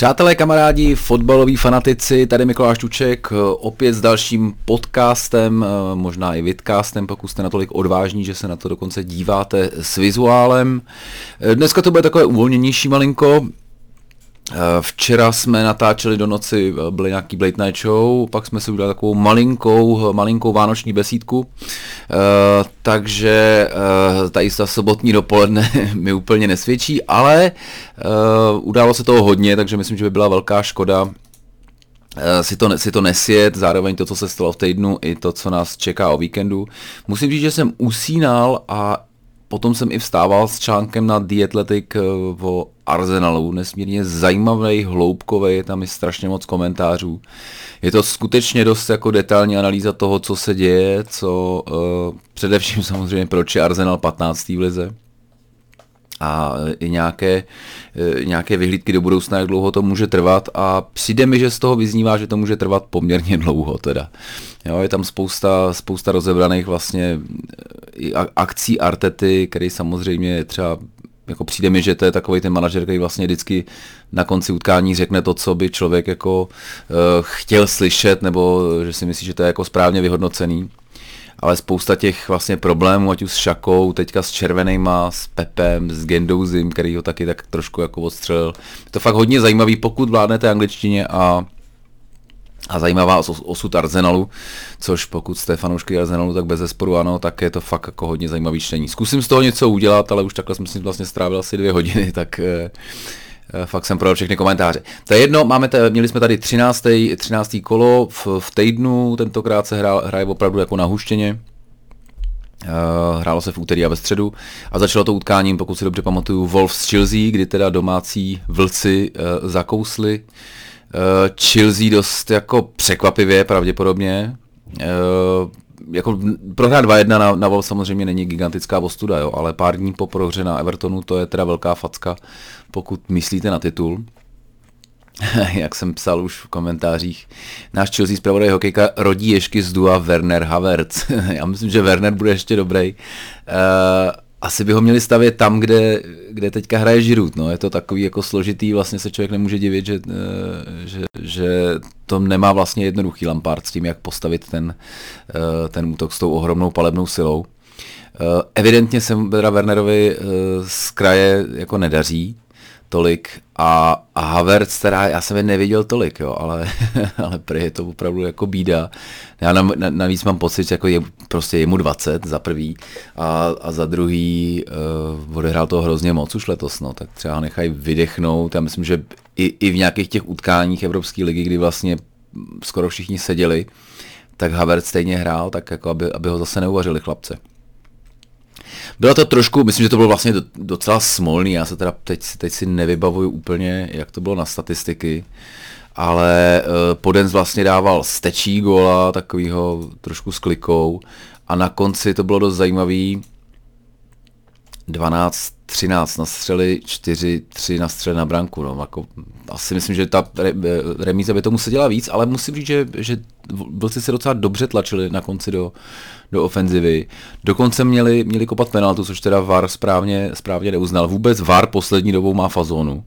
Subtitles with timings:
[0.00, 7.28] Přátelé, kamarádi, fotbaloví fanatici, tady Mikuláš Čuček, opět s dalším podcastem, možná i vidcastem, pokud
[7.28, 10.82] jste natolik odvážní, že se na to dokonce díváte s vizuálem.
[11.54, 13.59] Dneska to bude takové uvolněnější malinko, Eh,
[14.80, 18.94] včera jsme natáčeli do noci, eh, byl nějaký Blade Night Show, pak jsme si udělali
[18.94, 21.46] takovou malinkou, malinkou vánoční besídku,
[22.10, 23.68] eh, takže
[24.30, 27.52] tady ta sobotní dopoledne mi úplně nesvědčí, ale
[28.60, 31.10] událo se toho hodně, takže myslím, že by byla velká škoda
[32.42, 35.50] si to, si to nesjet, zároveň to, co se stalo v týdnu, i to, co
[35.50, 36.66] nás čeká o víkendu.
[37.08, 39.04] Musím říct, že jsem usínal a
[39.52, 42.00] Potom jsem i vstával s článkem na The Athletic eh,
[42.40, 47.20] o Arsenalu, nesmírně zajímavý, hloubkový, je tam i strašně moc komentářů.
[47.82, 53.26] Je to skutečně dost jako detailní analýza toho, co se děje, co uh, především samozřejmě
[53.26, 54.48] proč je Arsenal 15.
[54.48, 54.94] v lize
[56.20, 57.44] a i nějaké,
[58.20, 61.58] e, nějaké vyhlídky do budoucna, jak dlouho to může trvat a přijde mi, že z
[61.58, 64.10] toho vyznívá, že to může trvat poměrně dlouho teda.
[64.64, 67.20] Jo, je tam spousta, spousta rozebraných vlastně
[67.96, 70.78] i akcí Artety, který samozřejmě třeba
[71.28, 73.64] jako přijde mi, že to je takový ten manažer, který vlastně vždycky
[74.12, 76.48] na konci utkání řekne to, co by člověk jako
[77.20, 80.70] chtěl slyšet, nebo že si myslí, že to je jako správně vyhodnocený
[81.40, 86.06] ale spousta těch vlastně problémů, ať už s Šakou, teďka s Červenejma, s Pepem, s
[86.06, 88.52] Gendouzim, který ho taky tak trošku jako odstřelil.
[88.84, 91.44] Je to fakt hodně zajímavý, pokud vládnete angličtině a
[92.68, 94.28] a zajímavá osud Arsenalu,
[94.80, 98.28] což pokud jste fanoušky Arsenalu, tak bez zesporu ano, tak je to fakt jako hodně
[98.28, 98.88] zajímavý čtení.
[98.88, 102.12] Zkusím z toho něco udělat, ale už takhle jsem si vlastně strávil asi dvě hodiny,
[102.14, 102.70] tak Eh,
[103.64, 104.82] fakt jsem projel všechny komentáře.
[105.08, 106.86] To je jedno, máme t- měli jsme tady 13.
[107.16, 107.56] 13.
[107.62, 111.40] kolo v, v týdnu, tentokrát se hrál, hraje opravdu jako na huštěně.
[112.64, 114.32] Uh, hrálo se v úterý a ve středu
[114.72, 119.10] a začalo to utkáním, pokud si dobře pamatuju, Wolves z Chelsea, kdy teda domácí vlci
[119.10, 120.20] uh, zakousli.
[121.42, 124.36] Chelsea dost jako překvapivě pravděpodobně.
[125.92, 126.18] Jako
[126.54, 130.44] prohrát 2-1 na, na Wolves samozřejmě není gigantická ostuda, jo, ale pár dní po prohře
[130.44, 132.16] na Evertonu to je teda velká facka,
[132.70, 134.04] pokud myslíte na titul.
[135.52, 137.26] Jak jsem psal už v komentářích,
[137.72, 141.10] náš Chelsea zpravodaj hokejka rodí ješky z dua Werner Havertz.
[141.32, 142.94] Já myslím, že Werner bude ještě dobrý.
[142.94, 144.10] Uh,
[144.42, 147.36] asi by ho měli stavět tam, kde, kde teďka hraje Žirut.
[147.36, 147.50] No.
[147.50, 151.74] Je to takový jako složitý, vlastně se člověk nemůže divit, že, eh, že, že
[152.06, 154.74] to nemá vlastně jednoduchý Lampard s tím, jak postavit ten,
[155.30, 157.44] eh, ten útok s tou ohromnou palebnou silou.
[158.54, 160.16] Evidentně se teda Wernerovi
[160.66, 162.36] z kraje jako nedaří,
[162.90, 166.68] tolik a, a Havertz teda, já jsem je neviděl tolik, jo, ale,
[167.16, 168.90] ale prý je to opravdu jako bída.
[169.40, 169.52] Já
[169.90, 172.76] navíc mám pocit, že jako je, prostě je mu 20 za prvý
[173.16, 174.64] a, a za druhý
[175.28, 178.54] uh, odehrál to hrozně moc už letos, no, tak třeba nechají vydechnout.
[178.54, 179.02] Já myslím, že
[179.36, 181.96] i, i v nějakých těch utkáních Evropské ligy, kdy vlastně
[182.64, 183.66] skoro všichni seděli,
[184.36, 187.38] tak Havertz stejně hrál, tak jako aby, aby ho zase neuvařili chlapce.
[188.98, 192.52] Bylo to trošku, myslím, že to bylo vlastně docela smolný, já se teda teď, teď
[192.52, 195.24] si nevybavuju úplně, jak to bylo na statistiky,
[195.96, 201.00] ale uh, Podens vlastně dával stečí góla, takovýho trošku s klikou
[201.48, 203.22] a na konci to bylo dost zajímavý,
[204.88, 208.62] 12, 13 na střely, 4, 3 na střely na branku.
[208.62, 208.76] No.
[208.80, 209.06] Jako,
[209.48, 210.52] asi myslím, že ta re,
[210.98, 213.16] remíza by tomu seděla víc, ale musím říct, že, že
[213.52, 215.72] vlci se docela dobře tlačili na konci do,
[216.32, 217.06] do ofenzivy.
[217.44, 221.08] Dokonce měli, měli kopat penaltu, což teda VAR správně, správně neuznal.
[221.08, 223.04] Vůbec VAR poslední dobou má fazonu.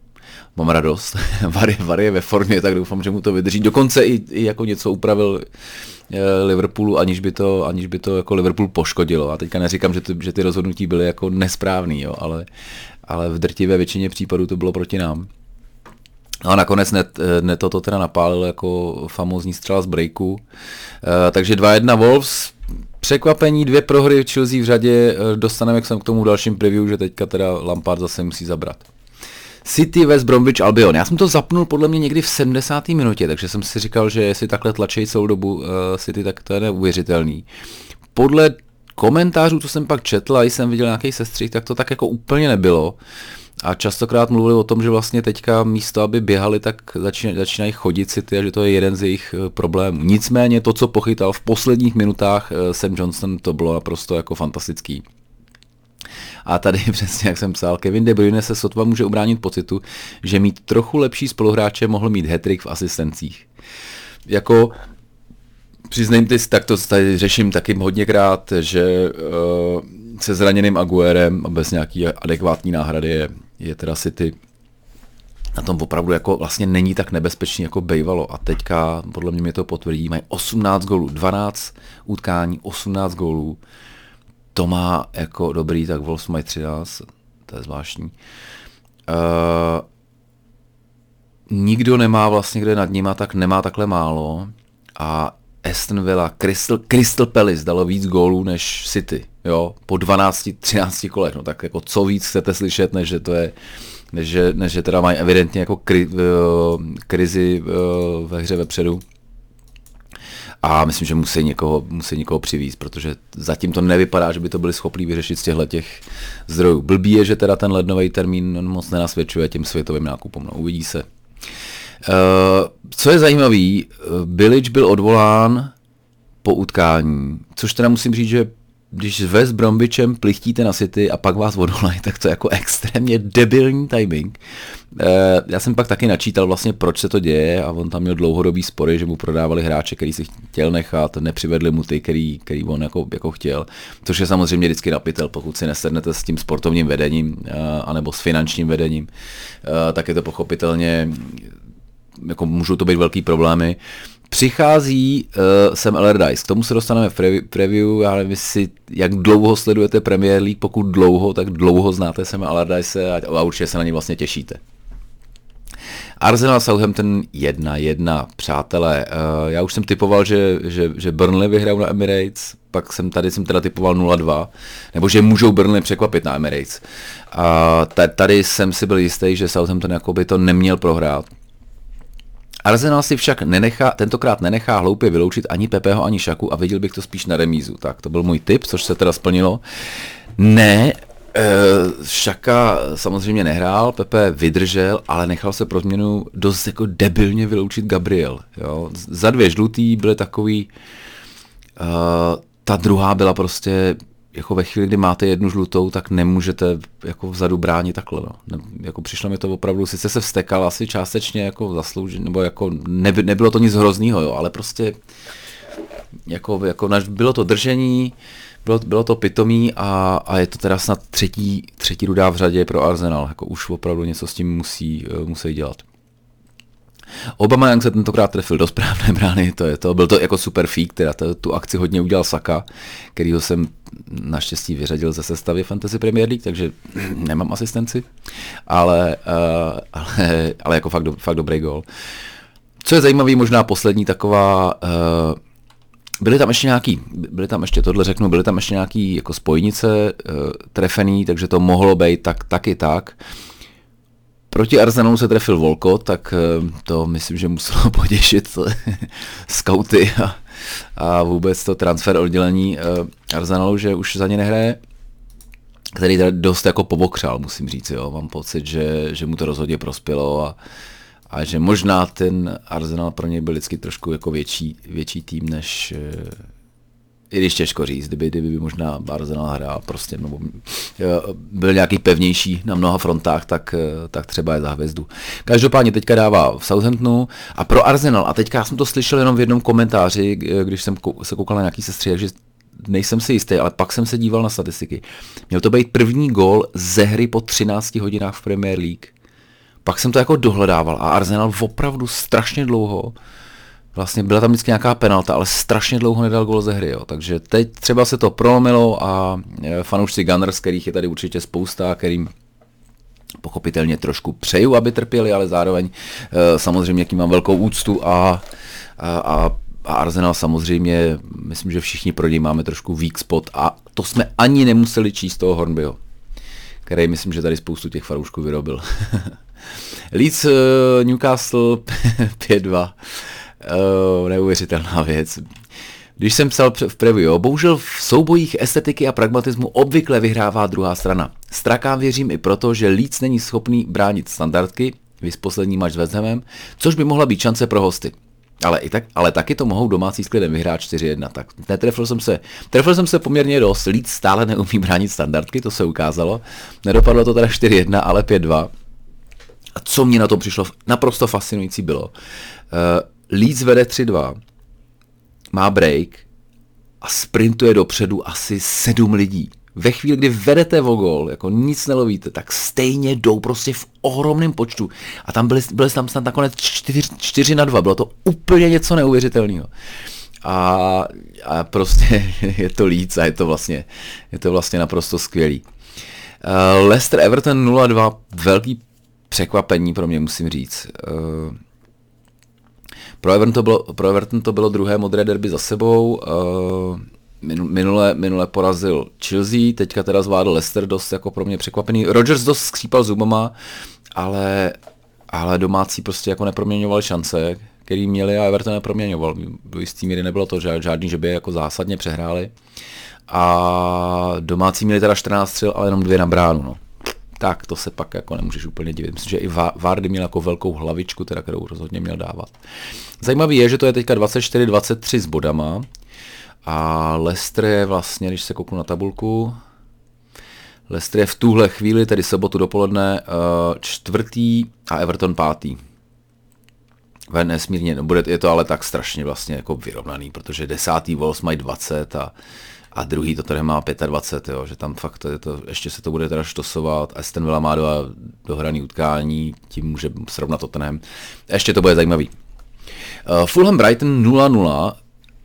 [0.56, 1.16] Mám radost.
[1.50, 3.60] VAR je, VAR je ve formě, tak doufám, že mu to vydrží.
[3.60, 5.42] Dokonce i, i jako něco upravil
[6.14, 9.32] eh, Liverpoolu, aniž by to, aniž by to jako Liverpool poškodilo.
[9.32, 12.46] A teďka neříkám, že, ty, že ty rozhodnutí byly jako nesprávný, jo, ale,
[13.04, 15.28] ale v drtivé většině případů to bylo proti nám.
[16.46, 20.40] No a nakonec net, net to teda napálil jako famózní střela z breaku.
[21.28, 22.52] E, takže 2-1 Wolves,
[23.04, 27.26] překvapení, dvě prohry Chelsea v řadě, eh, dostaneme k k tomu dalším preview, že teďka
[27.26, 28.78] teda Lampard zase musí zabrat.
[29.64, 30.96] City West Bromwich Albion.
[30.96, 32.96] Já jsem to zapnul podle mě někdy v 70.
[32.96, 35.66] minutě, takže jsem si říkal, že jestli takhle tlačí celou dobu uh,
[35.98, 37.46] City, tak to je neuvěřitelný.
[38.14, 38.50] Podle
[38.96, 42.48] komentářů, co jsem pak četl a jsem viděl nějaký sestřih, tak to tak jako úplně
[42.48, 42.96] nebylo.
[43.64, 48.12] A častokrát mluvili o tom, že vlastně teďka místo, aby běhali, tak začínají, začínají chodit
[48.12, 50.04] City a že to je jeden z jejich eh, problémů.
[50.04, 55.04] Nicméně to, co pochytal v posledních minutách eh, Sam Johnson, to bylo naprosto jako fantastický.
[56.46, 59.82] A tady přesně jak jsem psal, Kevin De Bruyne se sotva může ubránit pocitu,
[60.24, 63.48] že mít trochu lepší spoluhráče mohl mít hetrik v asistencích.
[64.26, 64.72] Jako
[65.90, 69.82] přiznejte si, tak to tady řeším taky hodněkrát, že uh,
[70.20, 73.30] se zraněným Aguerem a bez nějaký adekvátní náhrady je,
[73.64, 74.34] je teda City
[75.58, 78.34] na tom opravdu jako vlastně není tak nebezpečný, jako bejvalo.
[78.34, 81.74] A teďka, podle mě mě to potvrdí, mají 18 gólů, 12
[82.06, 83.58] utkání, 18 gólů.
[84.54, 87.02] To má jako dobrý, tak Wolves mají 13,
[87.46, 88.04] to je zvláštní.
[88.06, 88.12] Uh,
[91.52, 94.48] nikdo nemá vlastně, kde nad nima, tak nemá takhle málo.
[95.00, 101.36] A Aston Villa, Crystal, Crystal Palace dalo víc gólů než City, jo, po 12-13 kolech,
[101.36, 103.54] no tak jako co víc chcete slyšet, než že to je,
[104.14, 106.22] než že, než že teda mají evidentně jako kri, uh,
[107.08, 109.00] krizi uh, ve hře vepředu.
[110.66, 114.60] A myslím, že musí někoho, musí někoho přivízt, protože zatím to nevypadá, že by to
[114.60, 116.02] byli schopni vyřešit z těchto těch
[116.48, 116.82] zdrojů.
[116.82, 120.44] Blbý je, že teda ten lednový termín moc nenasvědčuje těm světovým nákupům.
[120.44, 121.04] No, uvidí se.
[121.04, 121.06] Uh,
[122.90, 123.80] co je zajímavé,
[124.26, 125.72] Bilic byl odvolán
[126.44, 128.52] po utkání, což teda musím říct, že
[128.96, 132.50] když s West Bromwichem plichtíte na City a pak vás odvolají, tak to je jako
[132.50, 134.40] extrémně debilní timing.
[135.00, 138.16] E, já jsem pak taky načítal vlastně, proč se to děje a on tam měl
[138.16, 142.64] dlouhodobý spory, že mu prodávali hráče, který si chtěl nechat, nepřivedli mu ty, který, který
[142.64, 143.66] on jako, jako chtěl,
[144.04, 147.52] což je samozřejmě vždycky napitel, pokud si nesednete s tím sportovním vedením e,
[147.86, 151.10] anebo s finančním vedením, e, tak je to pochopitelně
[152.28, 153.76] jako můžou to být velký problémy.
[154.34, 159.56] Přichází uh, Sam Allardyce, k tomu se dostaneme v preview, já nevím, si, jak dlouho
[159.56, 163.84] sledujete Premier League, pokud dlouho, tak dlouho znáte Sam Allardyce a, a určitě se na
[163.84, 164.56] ně vlastně těšíte.
[166.18, 169.06] Arsenal Southampton 1-1, přátelé.
[169.06, 173.32] Uh, já už jsem typoval, že, že, že Burnley vyhrajou na Emirates, pak jsem tady
[173.32, 174.48] jsem teda typoval 0-2,
[174.94, 176.82] nebo že můžou Burnley překvapit na Emirates.
[177.32, 181.26] A tady jsem si byl jistý, že Southampton jakoby to neměl prohrát.
[182.64, 186.92] Arsenal si však nenechá, tentokrát nenechá hloupě vyloučit ani Pepeho, ani Šaku a viděl bych
[186.92, 187.76] to spíš na remízu.
[187.80, 189.60] Tak to byl můj tip, což se teda splnilo.
[190.38, 190.94] Ne,
[191.36, 191.44] e,
[192.04, 198.40] Šaka samozřejmě nehrál, Pepe vydržel, ale nechal se pro změnu dost jako debilně vyloučit Gabriel.
[198.58, 198.90] Jo.
[198.94, 200.70] Za dvě žlutý byly takový,
[201.80, 201.86] e,
[202.64, 203.96] ta druhá byla prostě
[204.36, 208.22] jako ve chvíli, kdy máte jednu žlutou, tak nemůžete jako vzadu bránit takhle.
[208.22, 208.36] No.
[208.48, 212.72] Ne, jako přišlo mi to opravdu, sice se vstekal asi částečně jako zasloužit, nebo jako
[212.88, 214.94] neby, nebylo to nic hroznýho, jo, ale prostě
[216.28, 218.14] jako, jako bylo to držení,
[218.66, 222.66] bylo, bylo to pitomí a, a je to teda snad třetí, třetí rudá v řadě
[222.66, 223.26] pro Arsenal.
[223.30, 225.76] Jako už opravdu něco s tím musí, musí dělat.
[227.38, 229.94] Obama Young se tentokrát trefil do správné brány, to je to.
[229.94, 232.66] Byl to jako super fík, teda to, tu akci hodně udělal Saka,
[233.14, 233.68] kterýho jsem
[234.22, 236.72] naštěstí vyřadil ze sestavy Fantasy Premier League, takže
[237.16, 238.04] nemám asistenci,
[238.68, 241.84] ale, uh, ale, ale jako fakt, do, fakt dobrý gol.
[242.84, 244.90] Co je zajímavý, možná poslední taková, uh,
[246.22, 249.88] byly tam ještě nějaký, byly tam ještě, tohle řeknu, byly tam ještě nějaký jako spojnice
[250.14, 250.36] uh,
[250.74, 253.12] trefený, takže to mohlo být tak, taky tak.
[254.54, 256.34] Proti Arsenalu se trefil Volko, tak
[256.84, 258.58] to myslím, že muselo potěšit
[259.48, 260.36] skauty a,
[260.98, 262.78] a vůbec to transfer oddělení
[263.36, 264.78] Arsenalu, že už za ně nehraje
[265.94, 268.12] který tady dost jako pobokřál, musím říct, jo.
[268.12, 270.56] Mám pocit, že, že mu to rozhodně prospělo a,
[271.30, 275.94] a že možná ten Arsenal pro něj byl vždycky trošku jako větší, větší tým, než,
[277.34, 280.40] i když těžko říct, kdyby, kdyby by možná Arsenal hrál prostě, nebo
[281.52, 283.76] byl nějaký pevnější na mnoha frontách, tak,
[284.12, 285.08] tak třeba je za hvězdu.
[285.46, 289.40] Každopádně teďka dává v Southamptonu a pro Arsenal, a teďka jsem to slyšel jenom v
[289.40, 292.28] jednom komentáři, když jsem se koukal na nějaký sestří, že
[292.88, 295.02] nejsem si jistý, ale pak jsem se díval na statistiky.
[295.50, 299.06] Měl to být první gól ze hry po 13 hodinách v Premier League.
[299.84, 303.14] Pak jsem to jako dohledával a Arsenal opravdu strašně dlouho
[303.96, 306.90] Vlastně byla tam vždycky nějaká penalta, ale strašně dlouho nedal gol ze hry.
[306.90, 307.06] Jo.
[307.06, 311.96] Takže teď třeba se to prolomilo a e, fanoušci Gunners, kterých je tady určitě spousta,
[311.96, 312.30] kterým
[313.42, 315.90] pochopitelně trošku přeju, aby trpěli, ale zároveň
[316.32, 318.42] e, samozřejmě k ním mám velkou úctu a,
[318.98, 319.52] a, a
[319.86, 324.32] a Arsenal samozřejmě, myslím, že všichni pro něj máme trošku weak spot a to jsme
[324.38, 325.96] ani nemuseli číst toho Hornbyho,
[326.82, 328.80] který myslím, že tady spoustu těch faroušků vyrobil.
[330.12, 330.52] Leeds uh,
[331.04, 331.76] Newcastle
[332.40, 332.94] 5-2.
[333.64, 335.40] Uh, neuvěřitelná věc.
[336.18, 341.32] Když jsem psal v preview, bohužel v soubojích estetiky a pragmatismu obvykle vyhrává druhá strana.
[341.52, 346.14] Strakám věřím i proto, že Leeds není schopný bránit standardky, vys poslední mač s West
[346.14, 346.42] Hamem,
[346.78, 348.12] což by mohla být šance pro hosty.
[348.64, 351.30] Ale, i tak, ale taky to mohou domácí s klidem vyhrát 4-1.
[351.30, 352.40] Tak netrefil jsem se.
[352.70, 353.86] Trefil jsem se poměrně dost.
[353.86, 356.42] Leeds stále neumí bránit standardky, to se ukázalo.
[356.86, 358.70] Nedopadlo to teda 4-1, ale 5-2.
[359.76, 362.10] A co mě na tom přišlo naprosto fascinující bylo, uh,
[363.34, 364.42] Leeds vede 3-2,
[365.52, 366.08] má break
[367.02, 369.50] a sprintuje dopředu asi sedm lidí.
[369.76, 374.54] ve chvíli, kdy vedete o gol, jako nic nelovíte, tak stejně jdou prostě v ohromném
[374.54, 374.90] počtu.
[375.26, 378.96] A tam byly, byly tam snad nakonec 4, 4 na 2, bylo to úplně něco
[378.96, 379.68] neuvěřitelného.
[380.44, 381.06] A,
[381.46, 383.86] a prostě je to líc a je to vlastně,
[384.32, 385.62] je to vlastně naprosto skvělý.
[385.62, 388.82] Uh, Leicester Everton 0-2, velký
[389.30, 390.88] překvapení pro mě, musím říct.
[391.12, 391.56] Uh,
[393.24, 396.20] pro Everton, to bylo, pro Everton to bylo druhé modré derby za sebou.
[396.28, 397.00] Uh,
[397.42, 402.06] minule, minule porazil Chelsea, teďka teda zvládl Leicester dost jako pro mě překvapený.
[402.06, 403.52] Rodgers dost skřípal zubama,
[404.16, 404.74] ale,
[405.30, 409.36] ale domácí prostě jako neproměňoval šance, který měli a Everton neproměňoval.
[409.66, 412.52] Do jistý míry nebylo to žádný, že by je jako zásadně přehráli.
[413.28, 416.62] A domácí měli teda 14 střel, ale jenom dvě na bránu.
[416.64, 416.76] No.
[417.44, 419.14] Tak to se pak jako nemůžeš úplně divit.
[419.14, 422.50] Myslím, že i Vardy měl jako velkou hlavičku, teda, kterou rozhodně měl dávat.
[423.22, 425.82] Zajímavý je, že to je teďka 24-23 s bodama,
[426.66, 429.56] a Leicester je vlastně, když se kouknu na tabulku,
[430.90, 435.78] Leicester je v tuhle chvíli, tedy sobotu dopoledne, uh, čtvrtý a Everton pátý.
[437.30, 441.42] Ve nesmírně, no bude, je to ale tak strašně vlastně jako vyrovnaný, protože desátý Wolves
[441.42, 442.32] mají 20 a,
[442.94, 446.02] a druhý to tady má 25, jo, že tam fakt to, je to, ještě se
[446.02, 447.14] to bude teda štosovat.
[447.16, 447.94] Aston Villa má dva
[448.46, 451.00] dohraný utkání, tím může srovnat Tottenham.
[451.50, 452.30] Ještě to bude zajímavý.
[452.30, 454.94] Uh, Fulham Brighton 0-0,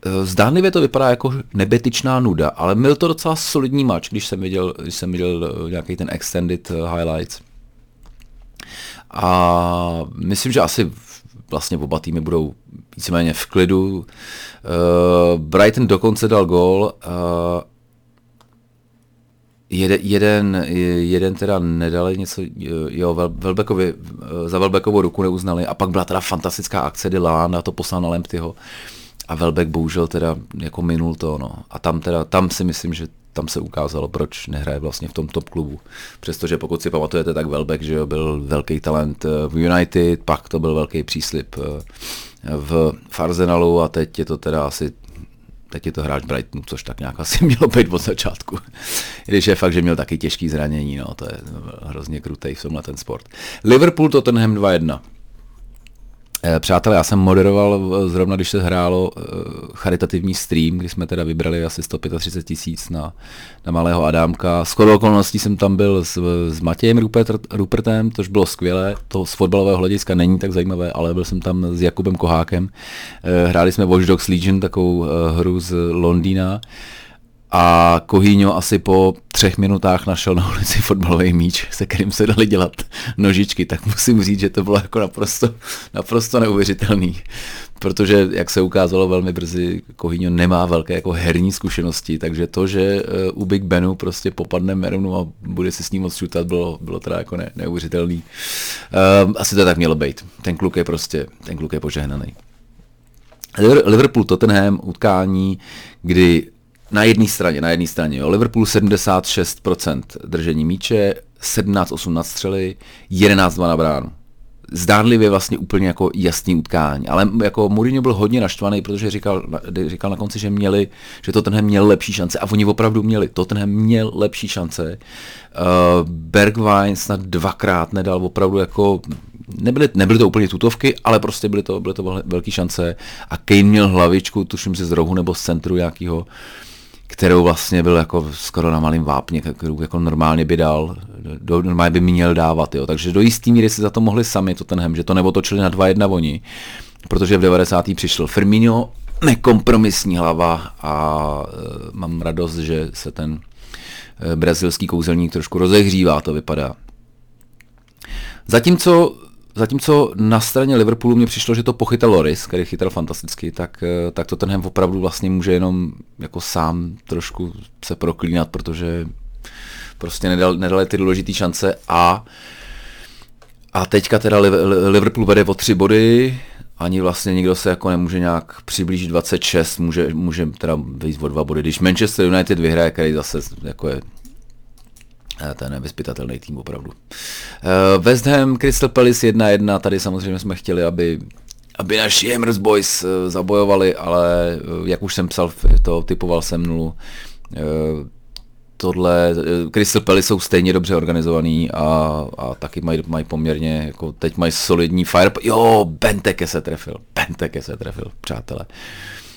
[0.06, 4.40] Eh, zdánlivě to vypadá jako nebetyčná nuda, ale byl to docela solidní match, když jsem
[4.40, 7.40] viděl, když jsem viděl eh, nějaký ten extended highlights.
[9.10, 10.92] A myslím, že asi
[11.50, 12.54] vlastně oba týmy budou
[12.96, 13.98] víceméně v klidu.
[13.98, 14.04] Uh,
[15.40, 16.92] Brighton dokonce dal gól.
[17.06, 17.62] Uh,
[19.70, 20.64] jeden, jeden,
[20.98, 22.42] jeden teda nedali něco,
[22.88, 23.94] jo, Velbekovi,
[24.46, 28.08] za Velbekovou ruku neuznali a pak byla teda fantastická akce Dylan a to poslal na
[28.08, 28.54] Lemptyho.
[29.28, 31.52] A Velbek bohužel teda jako minul to, no.
[31.70, 35.28] A tam teda, tam si myslím, že tam se ukázalo, proč nehraje vlastně v tom
[35.28, 35.80] top klubu.
[36.20, 40.58] Přestože pokud si pamatujete, tak Velbek, že byl velký talent eh, v United, pak to
[40.58, 41.82] byl velký příslip eh,
[42.56, 44.92] v, Arsenalu a teď je to teda asi
[45.70, 48.58] teď je to hráč Brightonu, což tak nějak asi mělo být od začátku.
[49.26, 51.38] Když je fakt, že měl taky těžký zranění, no, to je
[51.82, 53.28] hrozně krutej v tomhle ten sport.
[53.64, 55.00] Liverpool Tottenham 2-1.
[56.56, 59.20] Eh, přátelé, já jsem moderoval zrovna, když se hrálo eh,
[59.74, 63.12] charitativní stream, kdy jsme teda vybrali asi 135 tisíc na,
[63.66, 64.64] na malého Adámka.
[64.64, 68.94] S okolností jsem tam byl s, s Matějem Rupert, Rupertem, tož bylo skvělé.
[69.08, 72.68] To z fotbalového hlediska není tak zajímavé, ale byl jsem tam s Jakubem Kohákem.
[73.24, 76.60] Eh, hráli jsme Watch Dogs Legion, takovou hru z Londýna
[77.50, 82.46] a Kohýňo asi po třech minutách našel na ulici fotbalový míč, se kterým se dali
[82.46, 82.72] dělat
[83.16, 85.54] nožičky, tak musím říct, že to bylo jako naprosto,
[85.94, 87.16] naprosto neuvěřitelný.
[87.78, 92.80] Protože, jak se ukázalo velmi brzy, Kohýňo nemá velké jako herní zkušenosti, takže to, že
[92.80, 96.78] eh, u Big Benu prostě popadne Merunu a bude se s ním moc šutat, bylo,
[96.80, 98.22] bylo teda jako ne, neuvěřitelný.
[99.24, 100.24] Um, asi to tak mělo být.
[100.42, 102.34] Ten kluk je prostě, ten kluk je požehnaný.
[103.84, 105.58] Liverpool Tottenham utkání,
[106.02, 106.46] kdy
[106.90, 108.18] na jedné straně, na jedné straně.
[108.18, 108.28] Jo.
[108.28, 112.76] Liverpool 76% držení míče, 17-8 na střely,
[113.10, 114.12] 11-2 na bránu.
[114.72, 117.08] Zdánlivě vlastně úplně jako jasný utkání.
[117.08, 119.42] Ale jako Mourinho byl hodně naštvaný, protože říkal,
[119.86, 120.88] říkal na konci, že měli,
[121.22, 123.28] že Tottenham měl lepší šance a oni opravdu měli.
[123.28, 124.98] Tottenham měl lepší šance.
[125.60, 129.00] Uh, Bergwijn snad dvakrát nedal opravdu jako
[129.60, 132.96] nebyly, nebyly to úplně tutovky, ale prostě byly to, byly to velké šance
[133.30, 136.26] a Kane měl hlavičku, tuším si z rohu nebo z centru nějakého
[137.18, 140.96] kterou vlastně byl jako skoro na malém vápně, kterou jako normálně by dal,
[141.40, 142.86] do, normálně by měl dávat, jo.
[142.86, 146.12] takže do jistý míry si za to mohli sami Tottenham, že to neotočili na 2-1
[146.12, 146.40] oni,
[147.08, 147.86] protože v 90.
[147.94, 148.92] přišel Firmino,
[149.24, 151.56] nekompromisní hlava a e,
[151.92, 153.40] mám radost, že se ten
[154.32, 156.74] e, brazilský kouzelník trošku rozehřívá, to vypadá.
[158.46, 159.16] Zatímco
[159.58, 164.10] Zatímco na straně Liverpoolu mě přišlo, že to pochytal Loris, který chytal fantasticky, tak, eh,
[164.10, 167.52] tak to tenhle opravdu vlastně může jenom jako sám trošku
[167.84, 169.06] se proklínat, protože
[169.98, 172.24] prostě nedal, nedali ty důležité šance a
[173.72, 174.38] a teďka teda
[174.88, 176.40] Liverpool vede o tři body,
[176.78, 181.44] ani vlastně nikdo se jako nemůže nějak přiblížit 26, může, může teda vyjít o dva
[181.44, 181.60] body.
[181.60, 184.00] Když Manchester United vyhraje, který zase jako je
[185.54, 186.90] to je nevyspytatelný tým opravdu.
[187.62, 191.18] Eh, West Ham, Crystal Palace 1-1, tady samozřejmě jsme chtěli, aby
[191.78, 195.52] aby naši Hammers Boys eh, zabojovali, ale jak už jsem psal,
[195.82, 196.94] to typoval jsem nulu.
[198.76, 199.34] Tohle,
[199.72, 201.84] Crystal Palace jsou stejně dobře organizovaný a,
[202.38, 205.30] a taky mají, mají poměrně, jako teď mají solidní fire.
[205.42, 208.60] Jo, Benteke se trefil, Benteke se trefil, přátelé.
[208.60, 209.27] Uh,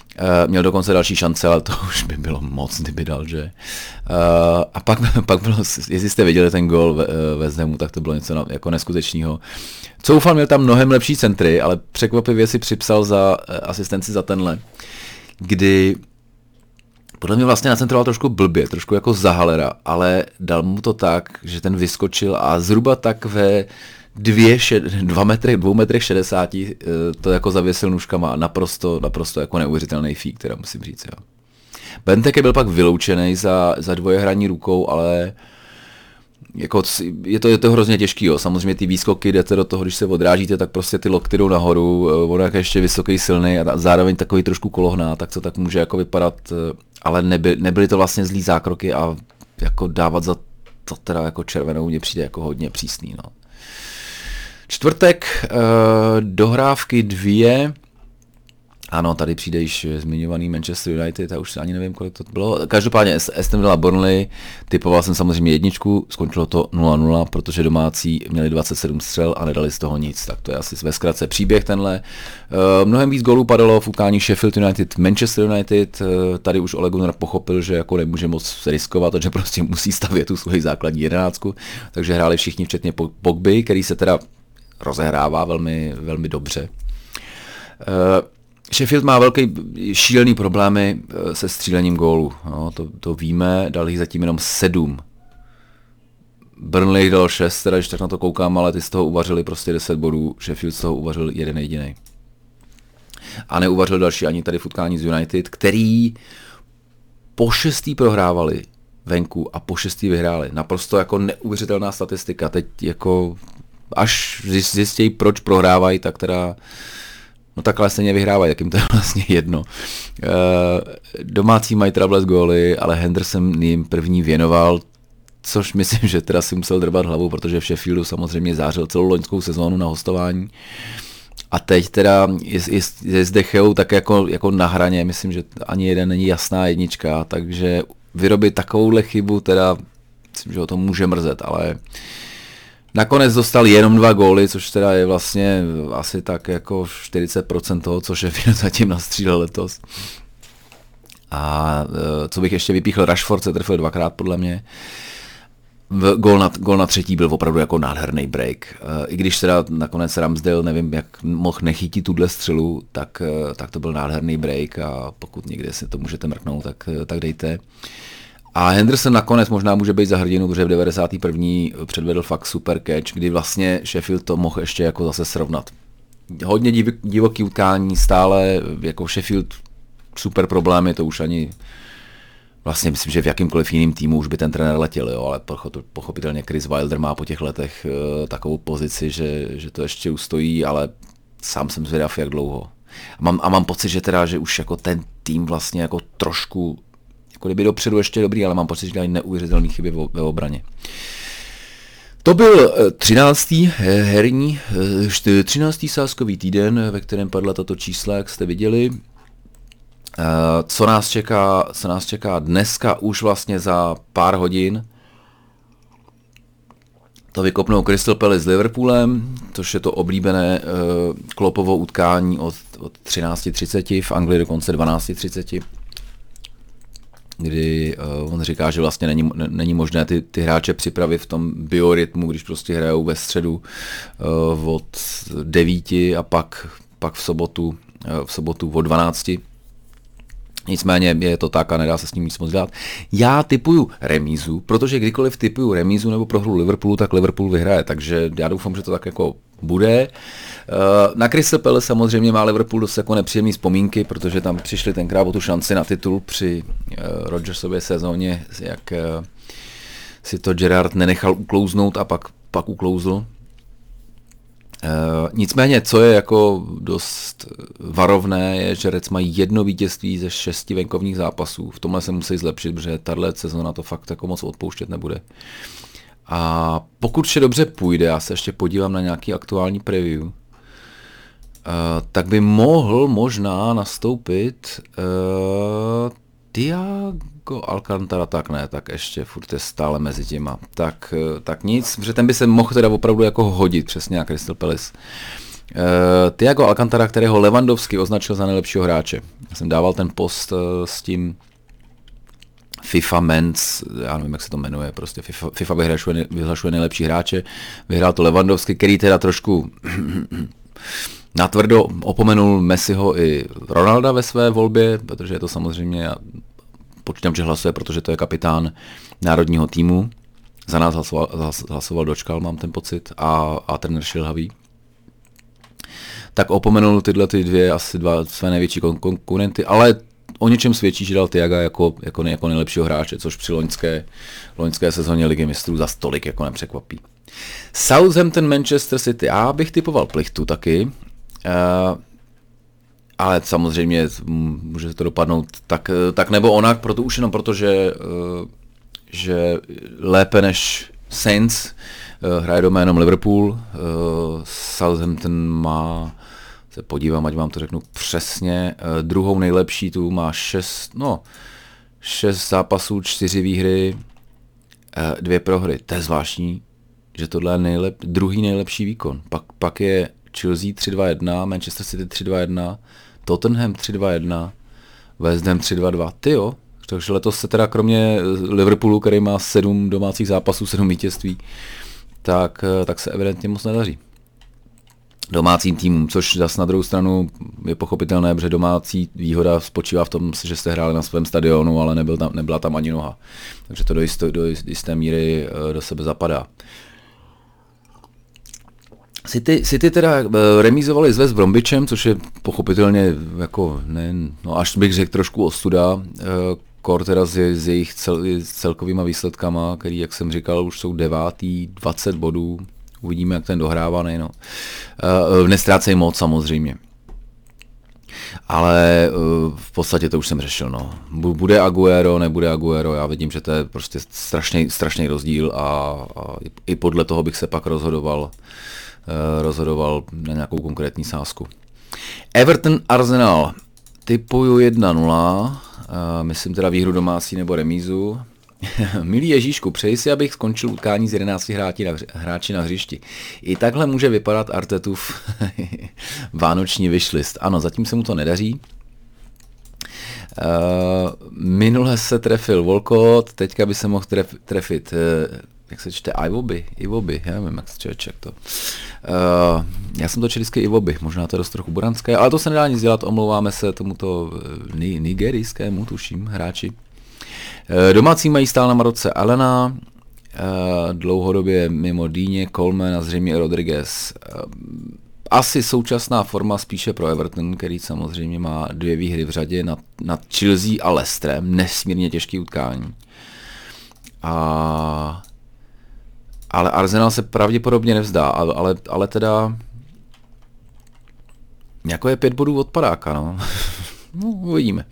[0.48, 3.44] měl dokonce další šance, ale to už by bylo moc, kdyby dal, že?
[3.44, 5.58] Uh, a pak, pak bylo,
[5.90, 7.06] jestli jste viděli ten gol ve,
[7.38, 9.40] ve Zdemu, tak to bylo něco jako neskutečného.
[10.04, 14.60] Coufal měl tam mnohem lepší centry, ale překvapivě si připsal za asistenci za tenhle,
[15.38, 15.96] kdy
[17.22, 21.30] podle mě vlastně nacentroval trošku blbě, trošku jako za halera, ale dal mu to tak,
[21.44, 23.66] že ten vyskočil a zhruba tak ve
[24.16, 26.86] dvě, šed, dva metry, dvou metrech šedesáti eh,
[27.22, 31.06] to jako zavěsil nůžkama naprosto, naprosto jako neuvěřitelný fík, teda musím říct.
[31.06, 31.26] Jo.
[32.06, 35.34] Bentek byl pak vyloučený za, za dvoje hraní rukou, ale
[36.56, 36.84] jako
[37.24, 38.40] je to, je to hrozně těžký, jo.
[38.40, 42.10] samozřejmě ty výskoky jdete do toho, když se odrážíte, tak prostě ty lokty jdou nahoru,
[42.10, 45.80] eh, on je ještě vysoký, silný a zároveň takový trošku kolohná, tak to tak může
[45.80, 49.18] jako vypadat, eh, ale neby, nebyly to vlastně zlý zákroky a
[49.62, 50.36] jako dávat za
[50.86, 53.32] to teda jako červenou mně přijde jako hodně přísný, no.
[54.72, 55.60] Čtvrtek, uh,
[56.20, 57.74] dohrávky dvě,
[58.90, 62.68] ano, tady přijde již zmiňovaný Manchester United, a už ani nevím, kolik to bylo.
[62.68, 64.28] Každopádně Aston Villa Burnley,
[64.70, 69.80] typoval jsem samozřejmě jedničku, skončilo to 0-0, protože domácí měli 27 střel a nedali z
[69.80, 70.26] toho nic.
[70.26, 72.02] Tak to je asi ve zkratce příběh tenhle.
[72.52, 76.02] Uh, mnohem víc gólů padalo v utkání Sheffield United, Manchester United.
[76.02, 80.26] Uh, tady už Ole Gunnar pochopil, že jako nemůže moc riskovat, že prostě musí stavět
[80.26, 81.56] tu svoji základní jedenáctku.
[81.92, 84.20] Takže hráli všichni, včetně Pogby, který se teda
[84.82, 86.70] rozehrává velmi, velmi dobře.
[87.88, 88.28] Uh,
[88.74, 89.54] Sheffield má velký
[89.94, 92.34] šílený problémy eh, se střílením gólu.
[92.46, 94.98] No, to, to víme, dal jich zatím jenom sedm.
[96.58, 99.74] Burnley dal šest, teda když tak na to koukám, ale ty z toho uvařili prostě
[99.74, 101.96] 10 bodů, Sheffield z toho uvařil jeden jediný.
[103.50, 106.14] A neuvařil další ani tady v utkání z United, který
[107.36, 108.62] po šestý prohrávali
[109.06, 110.50] venku a po šestý vyhráli.
[110.54, 112.50] Naprosto jako neuvěřitelná statistika.
[112.50, 113.36] Teď jako
[113.96, 116.56] až zjistějí, proč prohrávají, tak teda
[117.58, 119.64] No takhle stejně vyhrávají, jak jim to je vlastně jedno.
[120.24, 124.80] E, domácí mají trouble s góly, ale Henderson jim první věnoval,
[125.44, 129.42] což myslím, že teda si musel drbat hlavu, protože v Sheffieldu samozřejmě zářil celou loňskou
[129.42, 130.50] sezónu na hostování.
[131.52, 135.44] A teď teda je, je, je s Decheu tak jako, jako na hraně, myslím, že
[135.68, 137.84] ani jeden není jasná jednička, takže
[138.16, 139.78] vyrobit takovouhle chybu teda,
[140.32, 141.76] myslím, že ho to může mrzet, ale
[142.94, 148.16] Nakonec dostal jenom dva góly, což teda je vlastně asi tak jako 40% toho, co
[148.16, 149.80] Sheffield zatím nastřílel letos.
[151.32, 151.86] A
[152.26, 154.64] e, co bych ještě vypíchl, Rashford se trefil dvakrát podle mě.
[156.18, 158.66] Gol na, gol na třetí byl opravdu jako nádherný break.
[158.66, 163.72] E, I když teda nakonec Ramsdale, nevím, jak mohl nechytit tuhle střelu, tak, e, tak
[163.72, 167.58] to byl nádherný break a pokud někde si to můžete mrknout, tak, tak dejte.
[168.54, 171.46] A Henderson nakonec možná může být za hrdinu, protože v 91.
[171.86, 175.70] předvedl fakt super catch, kdy vlastně Sheffield to mohl ještě jako zase srovnat.
[176.46, 179.54] Hodně div, divoký utkání, stále jako Sheffield
[180.18, 181.50] super problémy, to už ani
[182.64, 185.42] vlastně myslím, že v jakýmkoliv jiným týmu už by ten trenér letěl, jo, ale
[185.94, 190.66] pochopitelně Chris Wilder má po těch letech uh, takovou pozici, že, že to ještě ustojí,
[190.66, 190.90] ale
[191.42, 192.64] sám jsem zvědav, jak dlouho.
[193.20, 196.80] A mám, a mám pocit, že teda, že už jako ten tým vlastně jako trošku
[197.42, 200.62] jako kdyby dopředu ještě dobrý, ale mám pocit, že dělají neuvěřitelné chyby ve obraně.
[202.24, 203.52] To byl 13.
[203.52, 204.60] Eh, eh, herní,
[205.44, 205.84] 13.
[205.84, 208.90] Eh, sáskový týden, ve kterém padla tato čísla, jak jste viděli.
[210.68, 214.86] Co nás čeká, co nás čeká dneska už vlastně za pár hodin,
[217.32, 222.98] to vykopnou Crystal Palace s Liverpoolem, což je to oblíbené uh, klopovo utkání od, od
[223.06, 225.81] 13.30, v Anglii dokonce 12.30
[227.42, 231.52] kdy uh, on říká, že vlastně není, není možné ty, ty hráče připravit v tom
[231.56, 233.62] biorytmu, když prostě hrajou ve středu
[234.62, 234.98] uh, od
[235.44, 236.68] 9 a pak,
[237.00, 239.32] pak v sobotu, uh, v sobotu od 12.
[240.68, 242.72] Nicméně je to tak a nedá se s ním nic moc dělat.
[243.12, 248.48] Já typuju remízu, protože kdykoliv typuju remízu nebo prohru Liverpoolu, tak Liverpool vyhraje, takže já
[248.48, 250.08] doufám, že to tak jako bude.
[250.08, 255.28] Eh, na Crystal Palace samozřejmě má Liverpool dost jako nepříjemné vzpomínky, protože tam přišli tenkrát
[255.28, 259.00] o tu šanci na titul při eh, Rodgersově sezóně, jak eh,
[260.24, 262.22] si to Gerard nenechal uklouznout a pak,
[262.52, 263.26] pak uklouzl.
[265.34, 267.46] Nicméně, co je jako dost
[267.80, 271.70] varovné, je, že Reds mají jedno vítězství ze šesti venkovních zápasů.
[271.72, 275.22] V tomhle se musí zlepšit, protože tahle sezóna to fakt jako moc odpouštět nebude.
[276.34, 280.32] A pokud vše dobře půjde, já se ještě podívám na nějaký aktuální preview, uh,
[282.12, 286.12] tak by mohl možná nastoupit uh,
[286.52, 290.58] Tiago Alcantara, tak ne, tak ještě furt je stále mezi těma.
[290.74, 294.28] Tak, uh, tak nic, protože ten by se mohl teda opravdu jako hodit přesně jak
[294.28, 294.94] Crystal Palace.
[296.36, 299.22] Tiago Alcantara, kterého Levandovský označil za nejlepšího hráče.
[299.50, 301.36] Já jsem dával ten post uh, s tím
[302.84, 307.44] FIFA Men's, já nevím, jak se to jmenuje, prostě FIFA, FIFA vyhlašuje, vyhlašuje nejlepší hráče.
[307.90, 309.72] Vyhrál to Levandovský, který teda trošku
[311.36, 316.16] natvrdo opomenul Messiho i Ronalda ve své volbě, protože je to samozřejmě, já
[317.04, 318.72] počítám, že hlasuje, protože to je kapitán
[319.22, 320.10] národního týmu.
[320.68, 324.52] Za nás hlasoval, hlasoval Dočkal, mám ten pocit, a, a trenér Šilhavý.
[326.34, 329.96] Tak opomenul tyhle ty dvě, asi dva své největší konkurenty, ale
[330.42, 334.06] o něčem svědčí, že dal Tiaga jako, jako, jako nejlepšího hráče, což při loňské,
[334.58, 337.00] loňské sezóně ligy mistrů za stolik jako nepřekvapí.
[337.74, 342.02] Southampton, Manchester City, já bych typoval plichtu taky, uh,
[343.18, 344.08] ale samozřejmě
[344.62, 348.48] může to dopadnout tak, tak nebo onak, proto už jenom proto, že, uh,
[349.12, 349.58] že
[350.00, 353.60] lépe než Saints uh, hraje doma jenom Liverpool,
[354.44, 356.16] Southampton má
[356.72, 358.76] se podívám, ať vám to řeknu přesně.
[358.78, 361.22] Eh, druhou nejlepší tu má šest, no,
[362.00, 363.98] šest zápasů, čtyři výhry,
[364.98, 365.80] eh, dvě prohry.
[365.86, 366.62] To je zvláštní,
[367.18, 369.22] že tohle je nejlep, druhý nejlepší výkon.
[369.30, 372.80] Pak, pak je Chelsea 3-2-1, Manchester City 3-2-1,
[373.26, 374.52] Tottenham 3-2-1,
[375.20, 376.12] West Ham 3-2-2.
[376.20, 376.54] Ty jo,
[376.86, 378.18] takže letos se teda kromě
[378.50, 381.38] Liverpoolu, který má sedm domácích zápasů, sedm vítězství,
[382.22, 383.98] tak, eh, tak se evidentně moc nedaří
[385.32, 387.30] domácím týmům, což zase na druhou stranu
[387.66, 391.96] je pochopitelné, protože domácí výhoda spočívá v tom, že jste hráli na svém stadionu, ale
[391.96, 393.18] nebyl tam, nebyla tam ani noha.
[393.68, 396.48] Takže to do jisté, do jisté míry eh, do sebe zapadá.
[399.28, 404.14] City, City teda eh, remízovali s West Brombičem, což je pochopitelně jako, ne,
[404.44, 406.24] no až bych řekl trošku ostuda, eh,
[406.82, 411.68] kor teda s, s jejich cel, celkovýma výsledkama, který, jak jsem říkal, už jsou devátý,
[411.68, 412.58] 20 bodů,
[413.02, 414.18] Uvidíme, jak ten dohrávaný.
[414.18, 414.30] No.
[415.40, 416.76] Uh, nestrácej moc samozřejmě.
[418.48, 420.70] Ale uh, v podstatě to už jsem řešil.
[420.70, 420.94] No.
[421.12, 425.66] Bude Aguero, nebude Aguero, já vidím, že to je prostě strašný, strašný rozdíl a,
[426.16, 426.36] a
[426.66, 428.32] i podle toho bych se pak rozhodoval, uh,
[429.42, 431.48] rozhodoval na nějakou konkrétní sázku.
[432.34, 433.54] Everton Arsenal.
[434.06, 435.56] Typuju 1-0, uh,
[436.22, 438.22] myslím teda výhru domácí nebo remízu.
[439.04, 443.00] Milý Ježíšku, přeji si, abych skončil utkání z 11 hráči na, hráči na hřišti.
[443.42, 445.22] I takhle může vypadat Artetův
[446.34, 447.38] vánoční wishlist.
[447.42, 448.60] Ano, zatím se mu to nedaří.
[450.38, 455.38] Uh, minule se trefil Volkot, teďka by se mohl tref, trefit, uh,
[455.72, 458.30] jak se čte, Ivoby, Ivoby, já nevím, jak se čte to.
[458.30, 459.66] Uh,
[459.98, 462.50] já jsem to četl vždycky Ivoby, možná to je dost trochu buranské, ale to se
[462.50, 464.32] nedá nic dělat, omlouváme se tomuto
[465.00, 466.72] nigerijskému, tuším, hráči.
[467.70, 469.78] Eh, domácí mají stál na Maroce Alena,
[470.34, 470.40] eh,
[470.94, 474.14] dlouhodobě mimo Dýně, Coleman a zřejmě Rodriguez.
[474.26, 474.42] Eh,
[475.32, 480.20] asi současná forma spíše pro Everton, který samozřejmě má dvě výhry v řadě nad, nad
[480.36, 482.94] Chelsea a Leicesterem, nesmírně těžký utkání.
[484.24, 485.24] A,
[486.52, 489.58] ale Arsenal se pravděpodobně nevzdá, ale, ale, teda
[491.86, 493.38] jako je pět bodů od padáka, no.
[494.14, 494.86] no uvidíme.